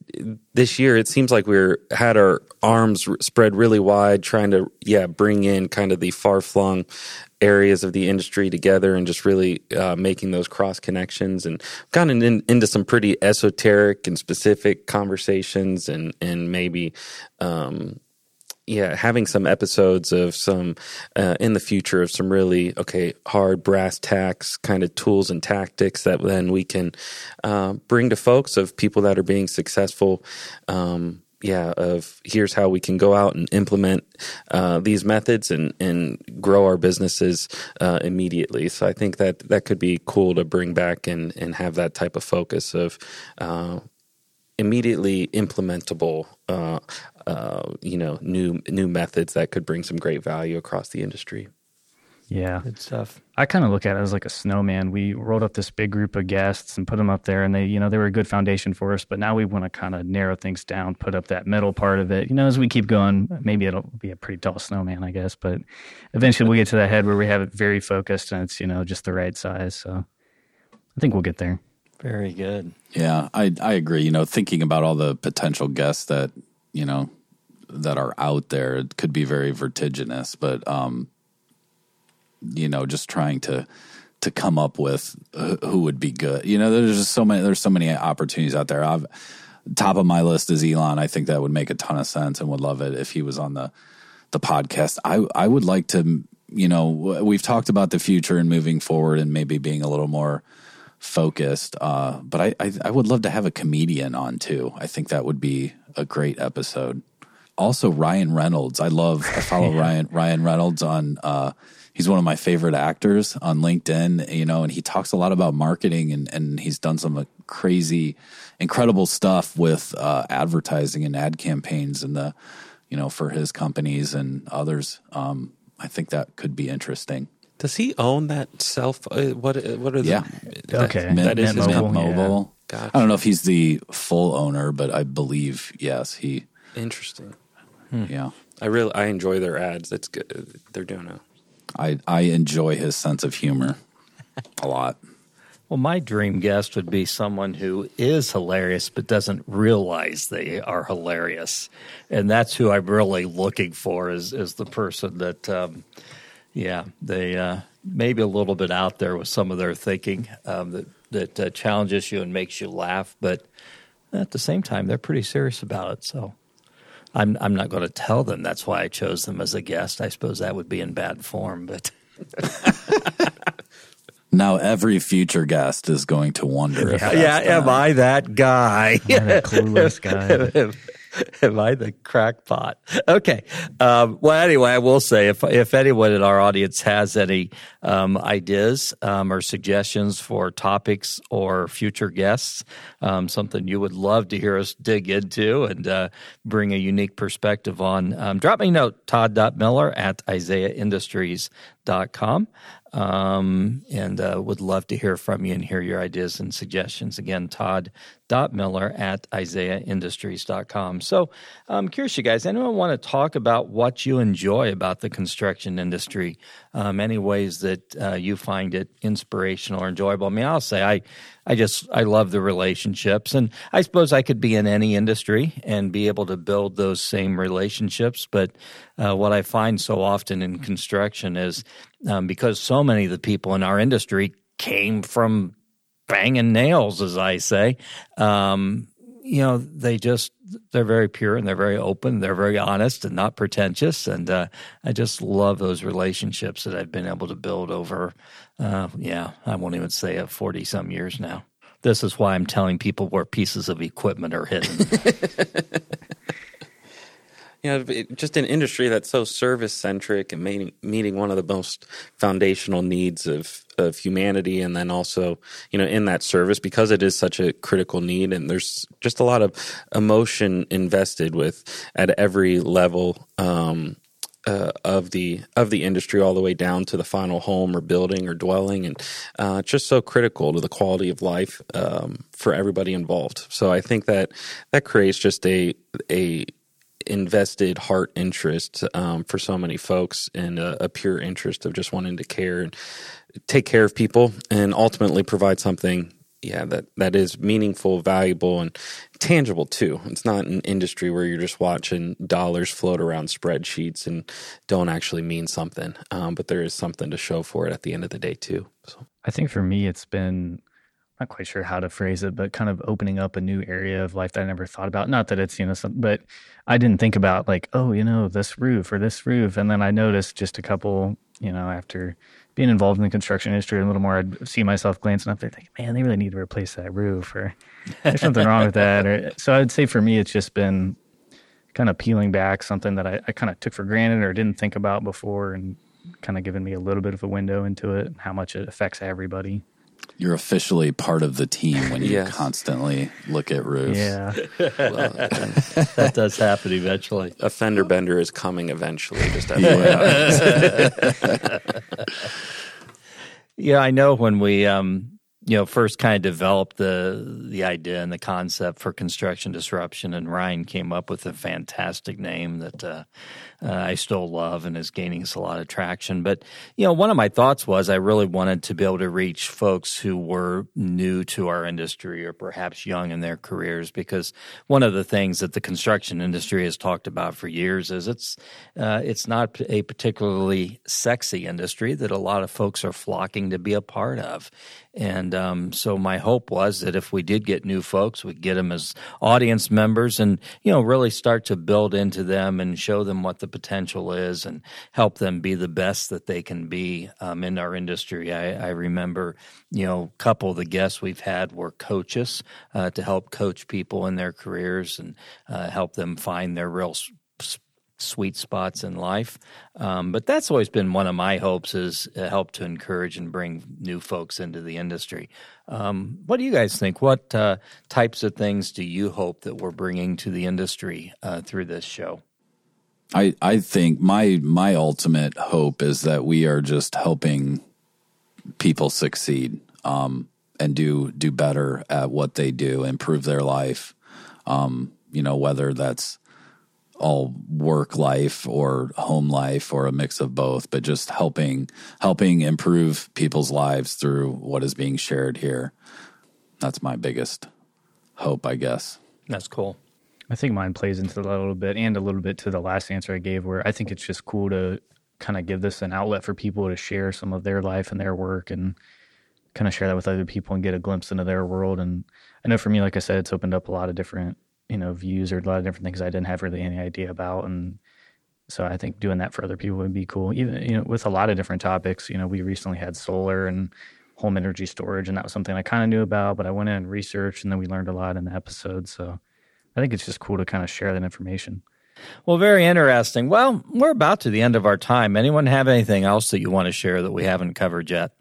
[0.55, 0.97] this year.
[0.97, 5.69] It seems like we're had our arms spread really wide, trying to yeah bring in
[5.69, 6.85] kind of the far flung
[7.41, 11.63] areas of the industry together and just really uh, making those cross connections and
[11.93, 16.93] gotten in, into some pretty esoteric and specific conversations and and maybe
[17.41, 18.01] um,
[18.69, 20.77] yeah, having some episodes of some
[21.17, 25.43] uh, in the future of some really okay hard brass tacks kind of tools and
[25.43, 26.93] tactics that then we can
[27.43, 30.23] uh, bring to folks of people that are being successful.
[30.69, 34.05] Um, yeah, of here's how we can go out and implement
[34.51, 37.49] uh, these methods and and grow our businesses
[37.81, 38.69] uh, immediately.
[38.69, 41.95] So I think that that could be cool to bring back and and have that
[41.95, 42.99] type of focus of
[43.39, 43.81] uh,
[44.59, 46.81] immediately implementable uh,
[47.27, 51.49] uh, you know new new methods that could bring some great value across the industry.
[52.31, 53.23] Yeah, Good stuff.
[53.39, 54.91] I kind of look at it as like a snowman.
[54.91, 57.65] We rolled up this big group of guests and put them up there, and they,
[57.65, 59.07] you know, they were a good foundation for us.
[59.07, 62.01] But now we want to kind of narrow things down, put up that middle part
[62.01, 62.29] of it.
[62.29, 65.37] You know, as we keep going, maybe it'll be a pretty tall snowman, I guess.
[65.37, 65.63] But
[66.13, 68.67] eventually, we'll get to that head where we have it very focused and it's you
[68.67, 69.75] know just the right size.
[69.75, 70.05] So
[70.73, 71.61] I think we'll get there.
[72.01, 72.73] Very good.
[72.93, 74.03] Yeah, I I agree.
[74.03, 76.31] You know, thinking about all the potential guests that
[76.73, 77.11] you know
[77.69, 80.35] that are out there, it could be very vertiginous.
[80.35, 81.09] But um,
[82.43, 83.67] you know, just trying to
[84.21, 85.17] to come up with
[85.63, 86.45] who would be good.
[86.45, 87.43] You know, there's just so many.
[87.43, 88.85] There's so many opportunities out there.
[88.85, 89.07] I've
[89.75, 90.99] top of my list is Elon.
[90.99, 93.23] I think that would make a ton of sense and would love it if he
[93.23, 93.73] was on the
[94.31, 94.99] the podcast.
[95.05, 96.25] I I would like to.
[96.51, 96.89] You know,
[97.23, 100.43] we've talked about the future and moving forward and maybe being a little more
[100.99, 101.77] focused.
[101.81, 104.73] Uh, but I, I, I would love to have a comedian on too.
[104.77, 107.03] I think that would be a great episode.
[107.57, 108.79] Also, Ryan Reynolds.
[108.81, 109.25] I love.
[109.27, 111.19] I follow Ryan Ryan Reynolds on.
[111.23, 111.53] Uh,
[111.93, 114.33] he's one of my favorite actors on LinkedIn.
[114.33, 118.17] You know, and he talks a lot about marketing and and he's done some crazy,
[118.61, 122.35] incredible stuff with uh, advertising and ad campaigns and the,
[122.89, 125.01] you know, for his companies and others.
[125.11, 127.29] Um, I think that could be interesting.
[127.59, 129.07] Does he own that self?
[129.11, 130.09] Uh, what what are the?
[130.09, 130.25] Yeah.
[130.69, 131.07] that- Okay.
[131.07, 132.55] Mint, that is his Mint Mint Mobile, Mobile.
[132.69, 132.91] Gotcha.
[132.95, 136.45] I don't know if he's the full owner, but I believe yes, he.
[136.77, 137.35] Interesting.
[137.91, 139.91] Yeah, I really I enjoy their ads.
[139.93, 140.61] It's good.
[140.73, 141.21] They're doing a
[141.79, 143.77] I I enjoy his sense of humor
[144.63, 144.99] a lot.
[145.71, 150.85] Well, my dream guest would be someone who is hilarious but doesn't realize they are
[150.85, 151.69] hilarious,
[152.11, 154.11] and that's who I'm really looking for.
[154.11, 155.85] Is is the person that, um,
[156.59, 160.73] yeah, they uh, maybe a little bit out there with some of their thinking um,
[160.73, 163.47] that that uh, challenges you and makes you laugh, but
[164.13, 166.05] at the same time they're pretty serious about it.
[166.05, 166.35] So.
[167.15, 170.03] I'm I'm not going to tell them that's why I chose them as a guest.
[170.03, 171.91] I suppose that would be in bad form, but
[174.31, 177.69] Now every future guest is going to wonder if that's yeah, am.
[177.69, 179.01] I that guy?
[179.09, 180.73] I'm that clueless guy.
[181.43, 182.79] am, I the crackpot?
[183.07, 183.45] Okay.
[183.81, 187.51] Um, well, anyway, I will say if if anyone in our audience has any
[187.83, 192.65] um, ideas um, or suggestions for topics or future guests,
[193.01, 196.09] um, something you would love to hear us dig into and uh,
[196.45, 202.49] bring a unique perspective on, um, drop me a note, todd.miller at isaiahindustries.com.
[202.91, 207.19] Um, and uh, would love to hear from you and hear your ideas and suggestions.
[207.19, 207.47] Again,
[208.29, 211.01] todd.miller at isaiahindustries.com.
[211.01, 211.31] So
[211.69, 215.79] I'm curious, you guys, anyone want to talk about what you enjoy about the construction
[215.79, 216.39] industry?
[216.75, 220.27] Um, any ways that uh, you find it inspirational or enjoyable?
[220.27, 221.03] I mean, I'll say I,
[221.47, 225.55] I just I love the relationships, and I suppose I could be in any industry
[225.65, 228.29] and be able to build those same relationships.
[228.31, 228.53] But
[228.99, 231.65] uh, what I find so often in construction is
[232.07, 235.55] um, because so many of the people in our industry came from
[236.09, 237.77] banging nails, as I say.
[238.17, 238.89] Um,
[239.23, 240.33] you know, they just
[240.73, 242.21] they're very pure and they're very open.
[242.21, 244.07] They're very honest and not pretentious.
[244.07, 244.47] And uh,
[244.83, 248.15] I just love those relationships that I've been able to build over.
[248.59, 251.45] Uh, yeah, I won't even say a forty some years now.
[251.83, 254.87] This is why I'm telling people where pieces of equipment are hidden.
[257.69, 261.37] you know, it- just an industry that's so service centric and meeting, meeting one of
[261.37, 261.87] the most
[262.19, 264.61] foundational needs of, of humanity.
[264.63, 265.39] And then also,
[265.73, 269.21] you know, in that service, because it is such a critical need and there's just
[269.21, 269.53] a lot of
[269.95, 271.65] emotion invested with
[271.97, 273.97] at every level, um,
[274.47, 277.83] uh, of the of the industry all the way down to the final home or
[277.83, 279.03] building or dwelling, and
[279.39, 283.47] uh, just so critical to the quality of life um, for everybody involved.
[283.51, 284.33] So I think that
[284.73, 285.75] that creates just a
[286.11, 286.47] a
[287.09, 291.93] invested heart interest um, for so many folks and a, a pure interest of just
[291.93, 292.77] wanting to care and
[293.47, 298.79] take care of people and ultimately provide something yeah that that is meaningful valuable and
[299.19, 300.01] tangible too.
[300.07, 304.31] It's not an industry where you're just watching dollars float around spreadsheets and
[304.69, 307.93] don't actually mean something um, but there is something to show for it at the
[307.93, 309.07] end of the day too so.
[309.29, 310.63] I think for me, it's been
[311.21, 314.05] not quite sure how to phrase it, but kind of opening up a new area
[314.05, 315.09] of life that I never thought about.
[315.09, 316.21] Not that it's, you know, some, but
[316.67, 319.57] I didn't think about like, oh, you know, this roof or this roof.
[319.57, 322.17] And then I noticed just a couple, you know, after
[322.55, 325.51] being involved in the construction industry a little more, I'd see myself glancing up there
[325.51, 327.55] thinking, man, they really need to replace that roof or
[328.05, 329.07] there's something wrong with that.
[329.07, 330.95] Or, so I'd say for me, it's just been
[331.75, 334.59] kind of peeling back something that I, I kind of took for granted or didn't
[334.59, 335.77] think about before and
[336.23, 338.55] kind of giving me a little bit of a window into it and how much
[338.55, 339.63] it affects everybody.
[340.17, 342.35] You're officially part of the team when you Yes.
[342.35, 343.99] constantly look at roofs.
[343.99, 344.31] Yeah.
[344.59, 347.35] that does happen eventually.
[347.41, 349.21] A fender bender is coming eventually.
[349.31, 350.03] Just FYI.
[353.61, 355.18] Yeah, I know when we um
[355.49, 360.13] you know first kind of developed the the idea and the concept for construction disruption
[360.13, 363.05] and Ryan came up with a fantastic name that uh,
[363.63, 366.23] uh, I still love and is gaining us a lot of traction.
[366.23, 366.45] But
[366.77, 369.49] you know, one of my thoughts was I really wanted to be able to reach
[369.49, 374.33] folks who were new to our industry or perhaps young in their careers because
[374.67, 378.37] one of the things that the construction industry has talked about for years is it's
[378.79, 383.59] uh, it's not a particularly sexy industry that a lot of folks are flocking to
[383.59, 384.51] be a part of.
[384.95, 388.55] And um, so my hope was that if we did get new folks, we'd get
[388.55, 393.05] them as audience members and, you know, really start to build into them and show
[393.05, 394.61] them what the potential is and
[394.93, 398.33] help them be the best that they can be um, in our industry.
[398.33, 399.37] I, I remember,
[399.71, 402.43] you know, a couple of the guests we've had were coaches
[402.75, 405.15] uh, to help coach people in their careers and
[405.49, 406.95] uh, help them find their real
[407.99, 409.39] sweet spots in life.
[409.77, 413.31] Um, but that's always been one of my hopes is uh, help to encourage and
[413.31, 415.29] bring new folks into the industry.
[415.67, 417.03] Um, what do you guys think?
[417.03, 417.57] What uh,
[417.89, 421.85] types of things do you hope that we're bringing to the industry uh, through this
[421.85, 422.23] show?
[423.15, 427.65] I, I think my my ultimate hope is that we are just helping
[428.59, 430.29] people succeed um,
[430.61, 433.95] and do do better at what they do, improve their life.
[434.47, 436.19] Um, you know, whether that's
[436.99, 441.69] all work life or home life or a mix of both, but just helping
[442.01, 445.73] helping improve people's lives through what is being shared here.
[446.61, 447.49] That's my biggest
[448.17, 448.99] hope, I guess.
[449.29, 449.77] That's cool.
[450.31, 452.61] I think mine plays into that a little bit and a little bit to the
[452.61, 454.81] last answer I gave, where I think it's just cool to
[455.19, 458.01] kind of give this an outlet for people to share some of their life and
[458.01, 458.75] their work and
[459.55, 461.81] kind of share that with other people and get a glimpse into their world.
[461.81, 462.05] And
[462.45, 464.37] I know for me, like I said, it's opened up a lot of different,
[464.69, 467.11] you know, views or a lot of different things I didn't have really any idea
[467.11, 467.45] about.
[467.45, 467.79] And
[468.49, 470.33] so I think doing that for other people would be cool.
[470.33, 473.47] Even, you know, with a lot of different topics, you know, we recently had solar
[473.47, 473.73] and
[474.17, 476.69] home energy storage, and that was something I kind of knew about, but I went
[476.69, 478.89] in and researched and then we learned a lot in the episode.
[478.89, 479.19] So
[479.77, 481.63] I think it's just cool to kind of share that information.
[482.27, 483.29] Well, very interesting.
[483.29, 485.17] Well, we're about to the end of our time.
[485.17, 488.13] Anyone have anything else that you want to share that we haven't covered yet?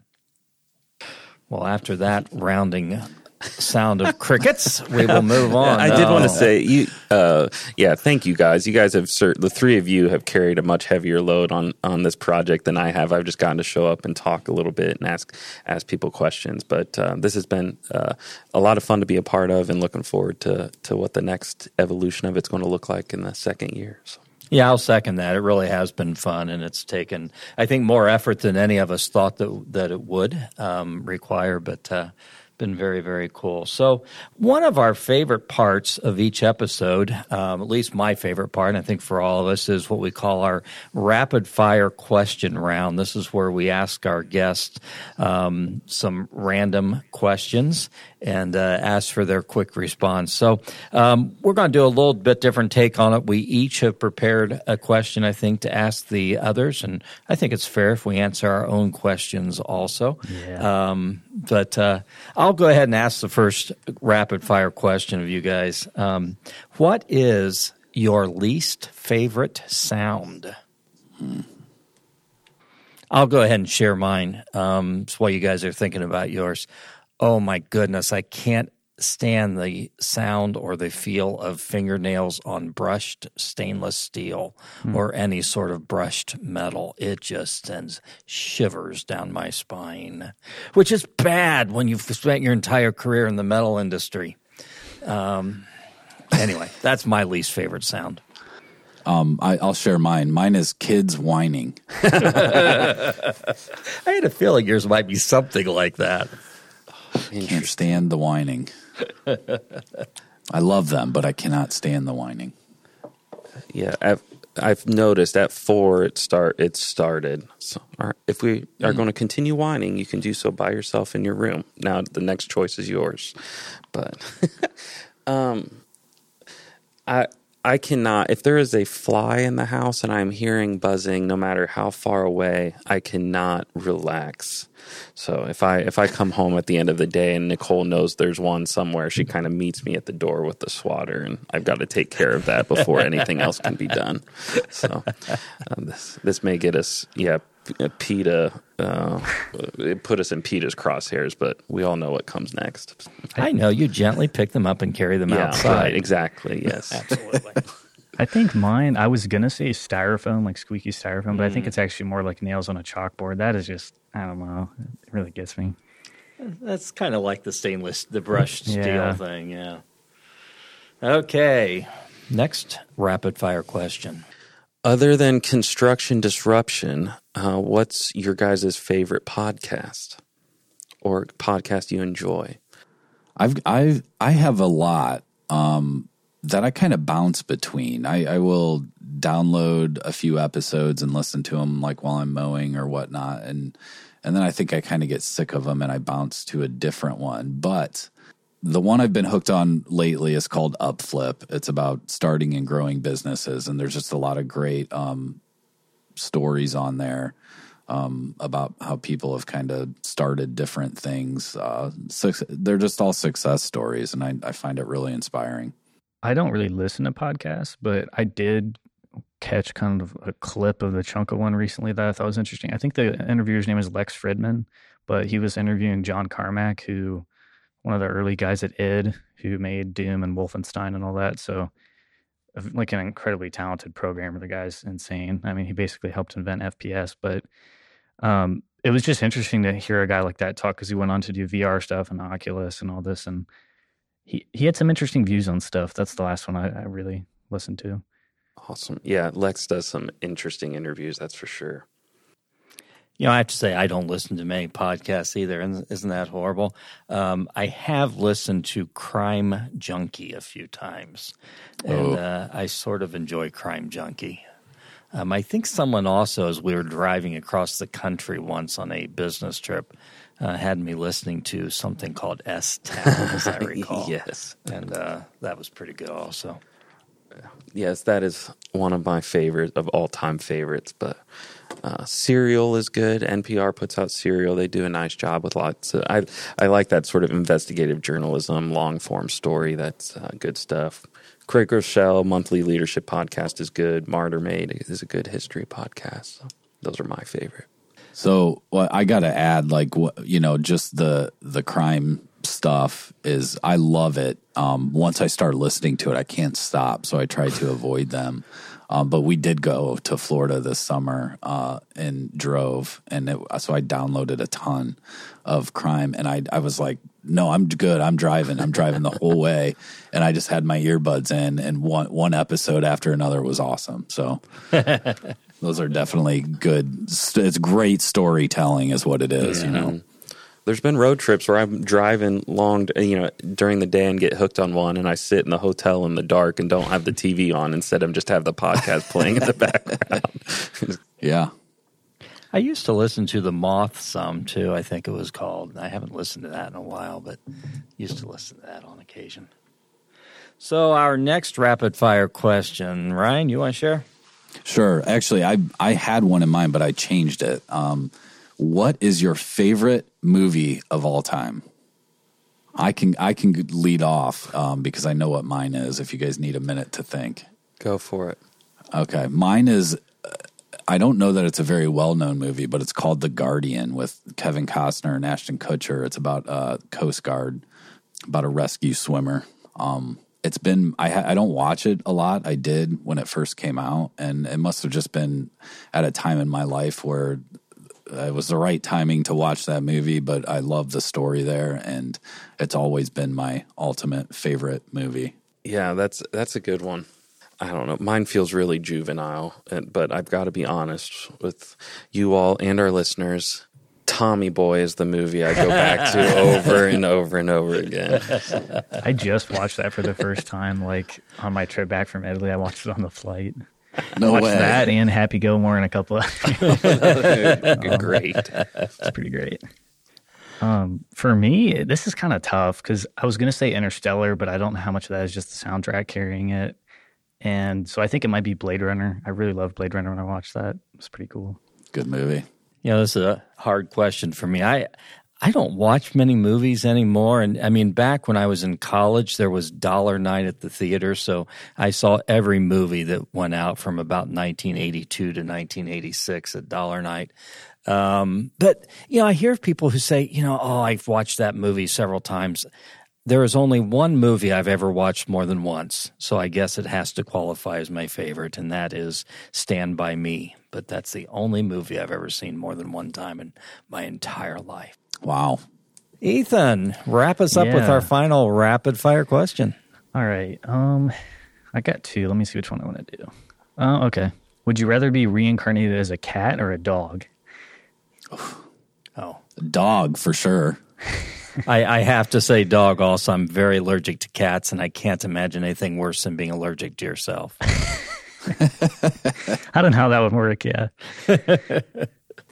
[1.48, 3.00] Well, after that rounding
[3.40, 5.80] sound of crickets, we will move on.
[5.80, 6.34] I did want to Oh.
[6.34, 8.66] say you, uh, yeah, thank you guys.
[8.66, 11.72] You guys have cert- the three of you have carried a much heavier load on
[11.84, 13.12] on this project than I have.
[13.12, 15.34] I've just gotten to show up and talk a little bit and ask
[15.66, 16.64] ask people questions.
[16.64, 18.14] But uh, this has been uh,
[18.54, 21.14] a lot of fun to be a part of, and looking forward to to what
[21.14, 24.00] the next evolution of it's going to look like in the second year.
[24.04, 24.20] So.
[24.50, 25.36] Yeah, I'll second that.
[25.36, 28.90] It really has been fun, and it's taken, I think, more effort than any of
[28.90, 31.60] us thought that that it would um, require.
[31.60, 32.08] But uh,
[32.58, 33.64] been very, very cool.
[33.64, 34.04] So,
[34.36, 38.78] one of our favorite parts of each episode, um, at least my favorite part, and
[38.78, 42.98] I think for all of us, is what we call our rapid fire question round.
[42.98, 44.78] This is where we ask our guests
[45.16, 47.88] um, some random questions
[48.20, 50.32] and uh, ask for their quick response.
[50.32, 50.60] So,
[50.92, 53.26] um, we're going to do a little bit different take on it.
[53.26, 57.52] We each have prepared a question, I think, to ask the others, and I think
[57.52, 60.18] it's fair if we answer our own questions also.
[60.28, 60.90] Yeah.
[60.90, 62.00] Um, but uh,
[62.36, 65.86] I'll go ahead and ask the first rapid fire question of you guys.
[65.94, 66.36] Um,
[66.76, 70.54] what is your least favorite sound?
[73.10, 74.42] I'll go ahead and share mine.
[74.54, 76.66] Um, while you guys are thinking about yours.
[77.20, 83.28] Oh my goodness, I can't stand the sound or the feel of fingernails on brushed
[83.36, 84.56] stainless steel
[84.92, 86.94] or any sort of brushed metal.
[86.98, 90.32] It just sends shivers down my spine,
[90.74, 94.36] which is bad when you've spent your entire career in the metal industry.
[95.04, 95.66] Um,
[96.32, 98.20] anyway, that's my least favorite sound.
[99.06, 100.32] Um, I, I'll share mine.
[100.32, 101.78] Mine is kids whining.
[102.02, 103.32] I
[104.04, 106.28] had a feeling yours might be something like that.
[107.30, 108.68] Can't stand the whining.
[110.52, 112.52] I love them, but I cannot stand the whining.
[113.72, 114.22] Yeah, I've,
[114.56, 117.46] I've noticed at four it start it started.
[117.58, 120.70] So all right, if we are going to continue whining, you can do so by
[120.70, 121.64] yourself in your room.
[121.76, 123.34] Now the next choice is yours,
[123.92, 124.16] but
[125.26, 125.82] um,
[127.06, 127.26] I
[127.64, 128.30] I cannot.
[128.30, 131.90] If there is a fly in the house and I'm hearing buzzing, no matter how
[131.90, 134.67] far away, I cannot relax.
[135.14, 137.84] So if I if I come home at the end of the day and Nicole
[137.84, 141.20] knows there's one somewhere, she kind of meets me at the door with the swatter,
[141.22, 144.22] and I've got to take care of that before anything else can be done.
[144.70, 145.02] So
[145.70, 148.52] um, this this may get us, yeah, P- PETA.
[148.78, 149.20] Uh,
[149.78, 153.08] it put us in PETA's crosshairs, but we all know what comes next.
[153.36, 155.74] I know you gently pick them up and carry them Yeah, outside.
[155.74, 156.62] right, exactly.
[156.64, 156.92] Yes.
[156.92, 157.52] Absolutely.
[158.18, 161.66] I think mine, I was going to say styrofoam, like squeaky styrofoam, but I think
[161.66, 163.36] it's actually more like nails on a chalkboard.
[163.36, 164.68] That is just, I don't know.
[165.06, 165.74] It really gets me.
[166.40, 169.14] That's kind of like the stainless, the brushed steel Yeah.
[169.14, 169.50] thing.
[169.50, 169.78] Yeah.
[171.02, 171.86] Okay.
[172.30, 174.24] Next rapid fire question.
[174.84, 180.18] Other than construction disruption, uh, what's your guys' favorite podcast
[181.00, 182.58] or podcast you enjoy?
[183.36, 186.08] I've I I have a lot um,
[186.42, 188.06] that I kind of bounce between.
[188.06, 188.84] I, I will
[189.18, 193.76] download a few episodes and listen to them like while I'm mowing or whatnot, and
[194.24, 196.62] and then I think I kind of get sick of them and I bounce to
[196.62, 197.54] a different one.
[197.58, 198.08] But
[198.62, 201.44] the one I've been hooked on lately is called Upflip.
[201.50, 205.40] It's about starting and growing businesses, and there's just a lot of great um,
[206.14, 207.34] stories on there
[207.88, 211.56] um, about how people have kind of started different things.
[211.56, 215.72] Uh, suc they're just all success stories, and I, I find it really inspiring.
[216.22, 218.78] I don't really listen to podcasts, but I did
[219.40, 222.38] catch kind of a clip of the chunk of one recently that I thought was
[222.38, 222.72] interesting.
[222.72, 224.66] I think the interviewer's name is Lex Fridman,
[225.06, 227.24] but he was interviewing John Carmack, who
[227.82, 231.38] one of the early guys at id who made Doom and Wolfenstein and all that.
[231.38, 231.70] So
[232.72, 234.40] like an incredibly talented programmer.
[234.40, 235.40] The guy's insane.
[235.44, 237.44] I mean, he basically helped invent FPS, but
[238.20, 241.10] um, it was just interesting to hear a guy like that talk because he went
[241.10, 243.46] on to do VR stuff and Oculus and all this, and
[244.28, 245.94] he he had some interesting views on stuff.
[245.94, 248.02] That's the last one I, I really listened to.
[248.68, 249.00] Awesome.
[249.02, 251.86] Yeah, Lex does some interesting interviews, that's for sure.
[253.16, 255.60] You know, I have to say, I don't listen to many podcasts either.
[255.60, 256.76] and Isn't that horrible?
[257.08, 261.32] Um, I have listened to Crime Junkie a few times,
[261.84, 262.14] and Oh.
[262.14, 264.44] uh, I sort of enjoy Crime Junkie.
[265.12, 269.06] Um, I think someone also, as we were driving across the country once on a
[269.06, 269.96] business trip,
[270.40, 274.06] uh, had me listening to something called S Town, as I recall.
[274.08, 274.56] yes.
[274.70, 276.60] And uh, that was pretty good also.
[277.74, 280.92] Yes, that is one of my favorites of all time favorites.
[280.92, 281.18] But
[281.84, 283.22] uh, Serial is good.
[283.22, 284.54] NPR puts out Serial.
[284.56, 285.94] They do a nice job with lots.
[285.94, 286.24] Of, I
[286.58, 289.74] I like that sort of investigative journalism, long form story.
[289.74, 291.04] That's uh, good stuff.
[291.46, 294.08] Craig Groeschel monthly leadership podcast is good.
[294.08, 296.38] Martyr Made is a good history podcast.
[296.40, 296.48] So
[296.82, 297.66] those are my favorite.
[298.18, 303.12] So well, I got to add, like wh- you know, just the the crime stuff
[303.22, 304.38] is I love it.
[304.56, 308.10] Um, once I start listening to it, I can't stop, so I try to avoid
[308.10, 308.42] them.
[308.90, 313.72] Um, but we did go to Florida this summer uh, and drove, and it, so
[313.72, 314.98] I downloaded a ton
[315.44, 318.00] of crime, and I I was like, no, I'm good.
[318.00, 318.58] I'm driving.
[318.58, 319.76] I'm driving the whole way,
[320.12, 324.06] and I just had my earbuds in, and one one episode after another was awesome.
[324.08, 324.42] So.
[325.60, 327.08] Those are definitely good.
[327.08, 329.62] It's great storytelling, is what it is.
[329.62, 330.08] You know, mm-hmm.
[330.68, 334.34] There's been road trips where I'm driving long, you know, during the day and get
[334.34, 337.06] hooked on one, and I sit in the hotel in the dark and don't have
[337.06, 337.72] the TV on.
[337.72, 340.98] Instead, of just have the podcast playing in the background.
[341.22, 341.48] yeah.
[342.52, 345.78] I used to listen to The Moth some too, I think it was called.
[345.78, 347.38] I haven't listened to that in a while, but
[347.96, 349.48] used to listen to that on occasion.
[350.58, 354.04] So, our next rapid fire question, Ryan, you want to share?
[354.64, 355.02] Sure.
[355.06, 357.62] Actually, I I had one in mind, but I changed it.
[357.68, 358.10] Um,
[358.56, 361.62] what is your favorite movie of all time?
[362.74, 366.00] I can I can lead off um, because I know what mine is.
[366.00, 367.44] If you guys need a minute to think.
[367.78, 368.38] Go for it.
[368.92, 369.96] Okay, mine is.
[370.24, 370.30] uh,
[370.86, 373.94] I don't know that it's a very well known movie, but it's called The Guardian
[373.94, 376.04] with Kevin Costner and Ashton Kutcher.
[376.06, 377.62] It's about uh, Coast Guard,
[378.26, 379.44] about a rescue swimmer.
[379.76, 382.46] Um, it's been I I don't watch it a lot.
[382.46, 385.50] I did when it first came out, and it must have just been
[385.92, 387.40] at a time in my life where
[388.10, 390.20] it was the right timing to watch that movie.
[390.20, 392.18] But I love the story there, and
[392.58, 395.34] it's always been my ultimate favorite movie.
[395.64, 397.06] Yeah, that's that's a good one.
[397.60, 397.96] I don't know.
[397.98, 401.76] Mine feels really juvenile, but I've got to be honest with
[402.12, 403.66] you all and our listeners.
[404.08, 408.20] Tommy Boy is the movie I go back to over and over and over again.
[409.04, 412.50] I just watched that for the first time, like on my trip back from Italy.
[412.50, 413.54] I watched it on the flight.
[414.18, 414.54] No Watch way.
[414.54, 416.24] that and Happy Gilmore and a couple of
[417.98, 418.36] Great.
[418.36, 419.60] It's pretty great.
[420.60, 424.36] Um, for me, this is kind of tough because I was going to say Interstellar,
[424.36, 426.76] but I don't know how much of that is just the soundtrack carrying it.
[427.40, 429.20] And so I think it might be Blade Runner.
[429.24, 430.76] I really loved Blade Runner when I watched that.
[430.76, 431.58] It was pretty cool.
[431.92, 432.44] Good movie.
[432.82, 434.62] You know, this is a hard question for me.
[434.62, 434.86] I
[435.40, 439.36] I don't watch many movies anymore, and I mean, back when I was in college,
[439.36, 443.78] there was dollar night at the theater, so I saw every movie that went out
[443.78, 447.32] from about 1982 to 1986 at dollar night.
[447.86, 451.54] Um, but you know, I hear people who say, you know, oh, I've watched that
[451.54, 452.66] movie several times.
[453.28, 456.86] There is only one movie I've ever watched more than once, so I guess it
[456.86, 460.56] has to qualify as my favorite, and that is Stand By Me.
[460.70, 463.52] But that's the only movie I've ever seen more than one time in
[463.90, 464.96] my entire life.
[465.20, 465.58] Wow.
[466.22, 469.74] Ethan, wrap us up with our final rapid fire question.
[470.14, 470.58] All right.
[470.64, 471.12] Um,
[471.74, 472.28] I got two.
[472.28, 473.30] Let me see which one I want to do.
[473.76, 474.32] Oh, okay.
[474.64, 477.26] Would you rather be reincarnated as a cat or a dog?
[479.18, 480.78] Oh, Dog for sure.
[481.66, 483.00] I, I have to say, dog.
[483.00, 486.96] Also, I'm very allergic to cats, and I can't imagine anything worse than being allergic
[486.98, 487.56] to yourself.
[489.74, 490.64] I don't know how that would work.
[490.64, 490.88] Yeah.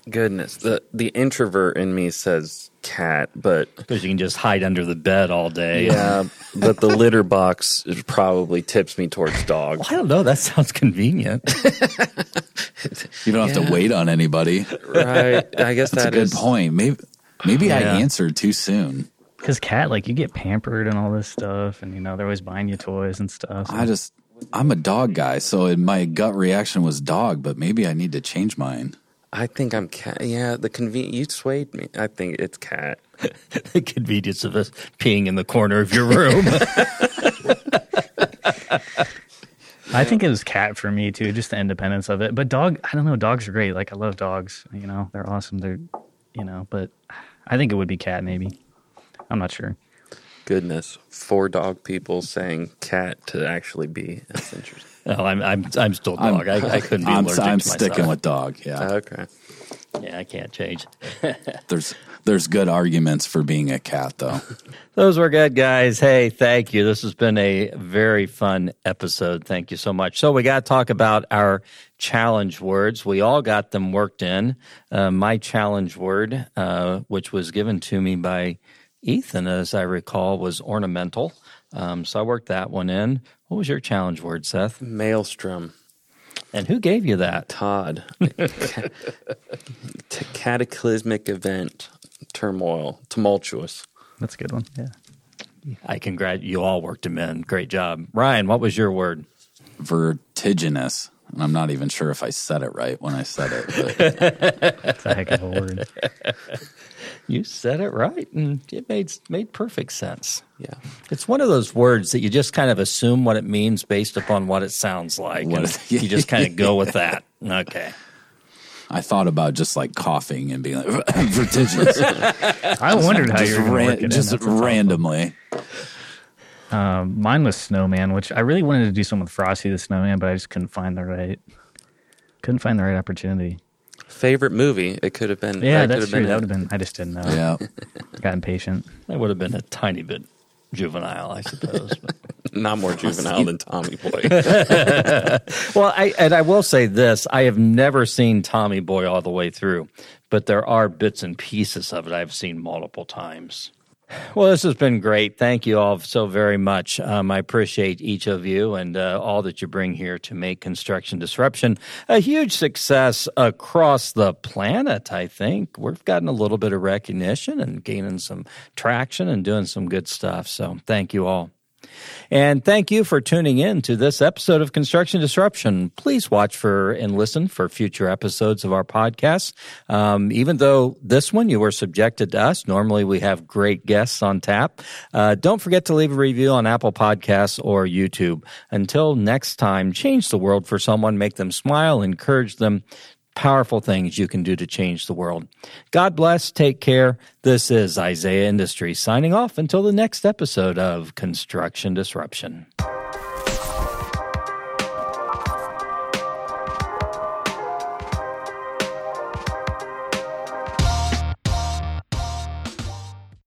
[0.08, 4.84] Goodness, the the introvert in me says cat, but Because you can just hide under
[4.84, 5.86] the bed all day.
[5.86, 6.24] yeah,
[6.54, 9.80] but the litter box probably tips me towards dog.
[9.90, 10.22] I don't know.
[10.22, 11.42] That sounds convenient.
[13.24, 13.66] You don't have Yeah.
[13.66, 14.64] to wait on anybody.
[14.86, 15.44] Right?
[15.60, 16.74] I guess That's that a good is- point.
[16.74, 16.96] Maybe
[17.44, 19.10] maybe I answered too soon.
[19.36, 22.40] Because cat, like, you get pampered and all this stuff, and you know they're always
[22.40, 23.68] buying you toys and stuff.
[23.68, 24.12] so- I just
[24.52, 28.20] I'm a dog guy, so my gut reaction was dog, but maybe I need to
[28.20, 28.94] change mine.
[29.32, 30.18] I think I'm cat.
[30.20, 31.12] Yeah, the conven.
[31.12, 31.88] You swayed me.
[31.98, 32.98] I think it's cat.
[33.72, 36.44] the convenience of us peeing in the corner of your room.
[39.94, 42.34] I think it was cat for me too, just the independence of it.
[42.34, 43.16] But dog, I don't know.
[43.16, 43.72] Dogs are great.
[43.74, 44.64] Like I love dogs.
[44.72, 45.58] You know, they're awesome.
[45.58, 45.78] They're,
[46.36, 46.90] you know, but
[47.46, 48.58] I think it would be cat maybe.
[49.30, 49.76] I'm not sure.
[50.44, 54.22] Goodness, four dog people saying cat to actually be.
[54.28, 54.90] That's interesting.
[55.06, 56.46] no, I'm I'm I'm still I'm- dog.
[56.48, 58.08] I, I couldn't be I'm, allergic I'm to sticking myself.
[58.08, 58.56] with dog.
[58.64, 59.26] Yeah, okay.
[60.02, 60.86] Yeah, I can't change.
[61.68, 61.94] there's
[62.24, 64.40] there's good arguments for being a cat though.
[64.94, 66.00] Those were good, guys.
[66.00, 66.84] Hey, thank you.
[66.84, 69.44] This has been a very fun episode.
[69.44, 70.18] Thank you so much.
[70.18, 71.62] So, we got to talk about our
[71.98, 73.04] challenge words.
[73.04, 74.56] We all got them worked in.
[74.90, 78.58] Uh, my challenge word, uh, which was given to me by
[79.02, 81.32] Ethan, as I recall, was ornamental.
[81.72, 83.20] Um, so, I worked that one in.
[83.48, 84.80] What was your challenge word, Seth?
[84.80, 85.74] Maelstrom.
[86.52, 87.48] And who gave you that?
[87.48, 88.04] Todd.
[90.08, 91.88] T- cataclysmic event.
[92.32, 93.00] Turmoil.
[93.08, 93.86] Tumultuous.
[94.20, 94.64] That's a good one.
[94.76, 94.88] Yeah.
[95.84, 96.62] I congratulate you.
[96.62, 97.42] All worked them in.
[97.42, 98.46] Great job, Ryan.
[98.46, 99.26] What was your word?
[99.78, 101.10] Vertiginous.
[101.32, 103.66] And I'm not even sure if I said it right when I said it.
[103.66, 103.98] But
[104.82, 105.88] That's a heck of a word.
[107.28, 110.42] You said it right, and it made made perfect sense.
[110.58, 110.74] Yeah.
[111.10, 114.16] It's one of those words that you just kind of assume what it means based
[114.16, 115.46] upon what it sounds like.
[115.48, 117.24] What and you just kind of go with that.
[117.44, 117.92] Okay.
[118.88, 122.00] I thought about just like coughing and being like vertiginous.
[122.00, 124.10] I wondered how just you were going to ran- work it in.
[124.10, 124.64] just That's a tough one.
[124.64, 125.32] randomly.
[126.70, 130.18] Um, mine was Snowman, which I really wanted to do something with Frosty the Snowman,
[130.20, 131.40] but I just couldn't find the right,
[132.42, 133.58] couldn't find the right opportunity.
[134.06, 134.98] Favorite movie?
[135.02, 135.62] It could have been.
[135.62, 136.26] Yeah, that that's could true.
[136.26, 136.60] have That been.
[136.60, 136.74] would have been.
[136.74, 137.22] I just didn't know.
[137.26, 137.66] Yeah.
[138.20, 138.86] Got impatient.
[139.08, 140.22] That would have been a tiny bit
[140.72, 141.94] juvenile, I suppose.
[141.96, 142.16] But-
[142.52, 144.20] Not more juvenile than Tommy Boy.
[145.74, 149.30] well, I and I will say this: I have never seen Tommy Boy all the
[149.30, 149.88] way through,
[150.30, 153.72] but there are bits and pieces of it I've seen multiple times.
[154.34, 155.36] Well, this has been great.
[155.36, 157.00] Thank you all so very much.
[157.00, 160.60] Um, I appreciate each of you and uh, all that you bring here to make
[160.60, 161.76] Construction Disruption
[162.08, 165.12] a huge success across the planet.
[165.12, 168.44] I think we've gotten a little bit of recognition and gaining some
[168.76, 170.46] traction and doing some good stuff.
[170.46, 171.50] So, thank you all.
[172.30, 175.90] And thank you for tuning in to this episode of Construction Disruption.
[175.90, 179.52] Please watch for and listen for future episodes of our podcast.
[179.88, 184.22] Um, even though this one you were subjected to us, normally we have great guests
[184.22, 184.82] on tap.
[185.12, 188.42] Uh, don't forget to leave a review on Apple Podcasts or YouTube.
[188.70, 192.82] Until next time, change the world for someone, make them smile, encourage them
[193.36, 195.46] powerful things you can do to change the world.
[195.92, 196.50] God bless.
[196.50, 197.18] Take care.
[197.42, 202.66] This is Isaiah Industries signing off until the next episode of Construction Disruption.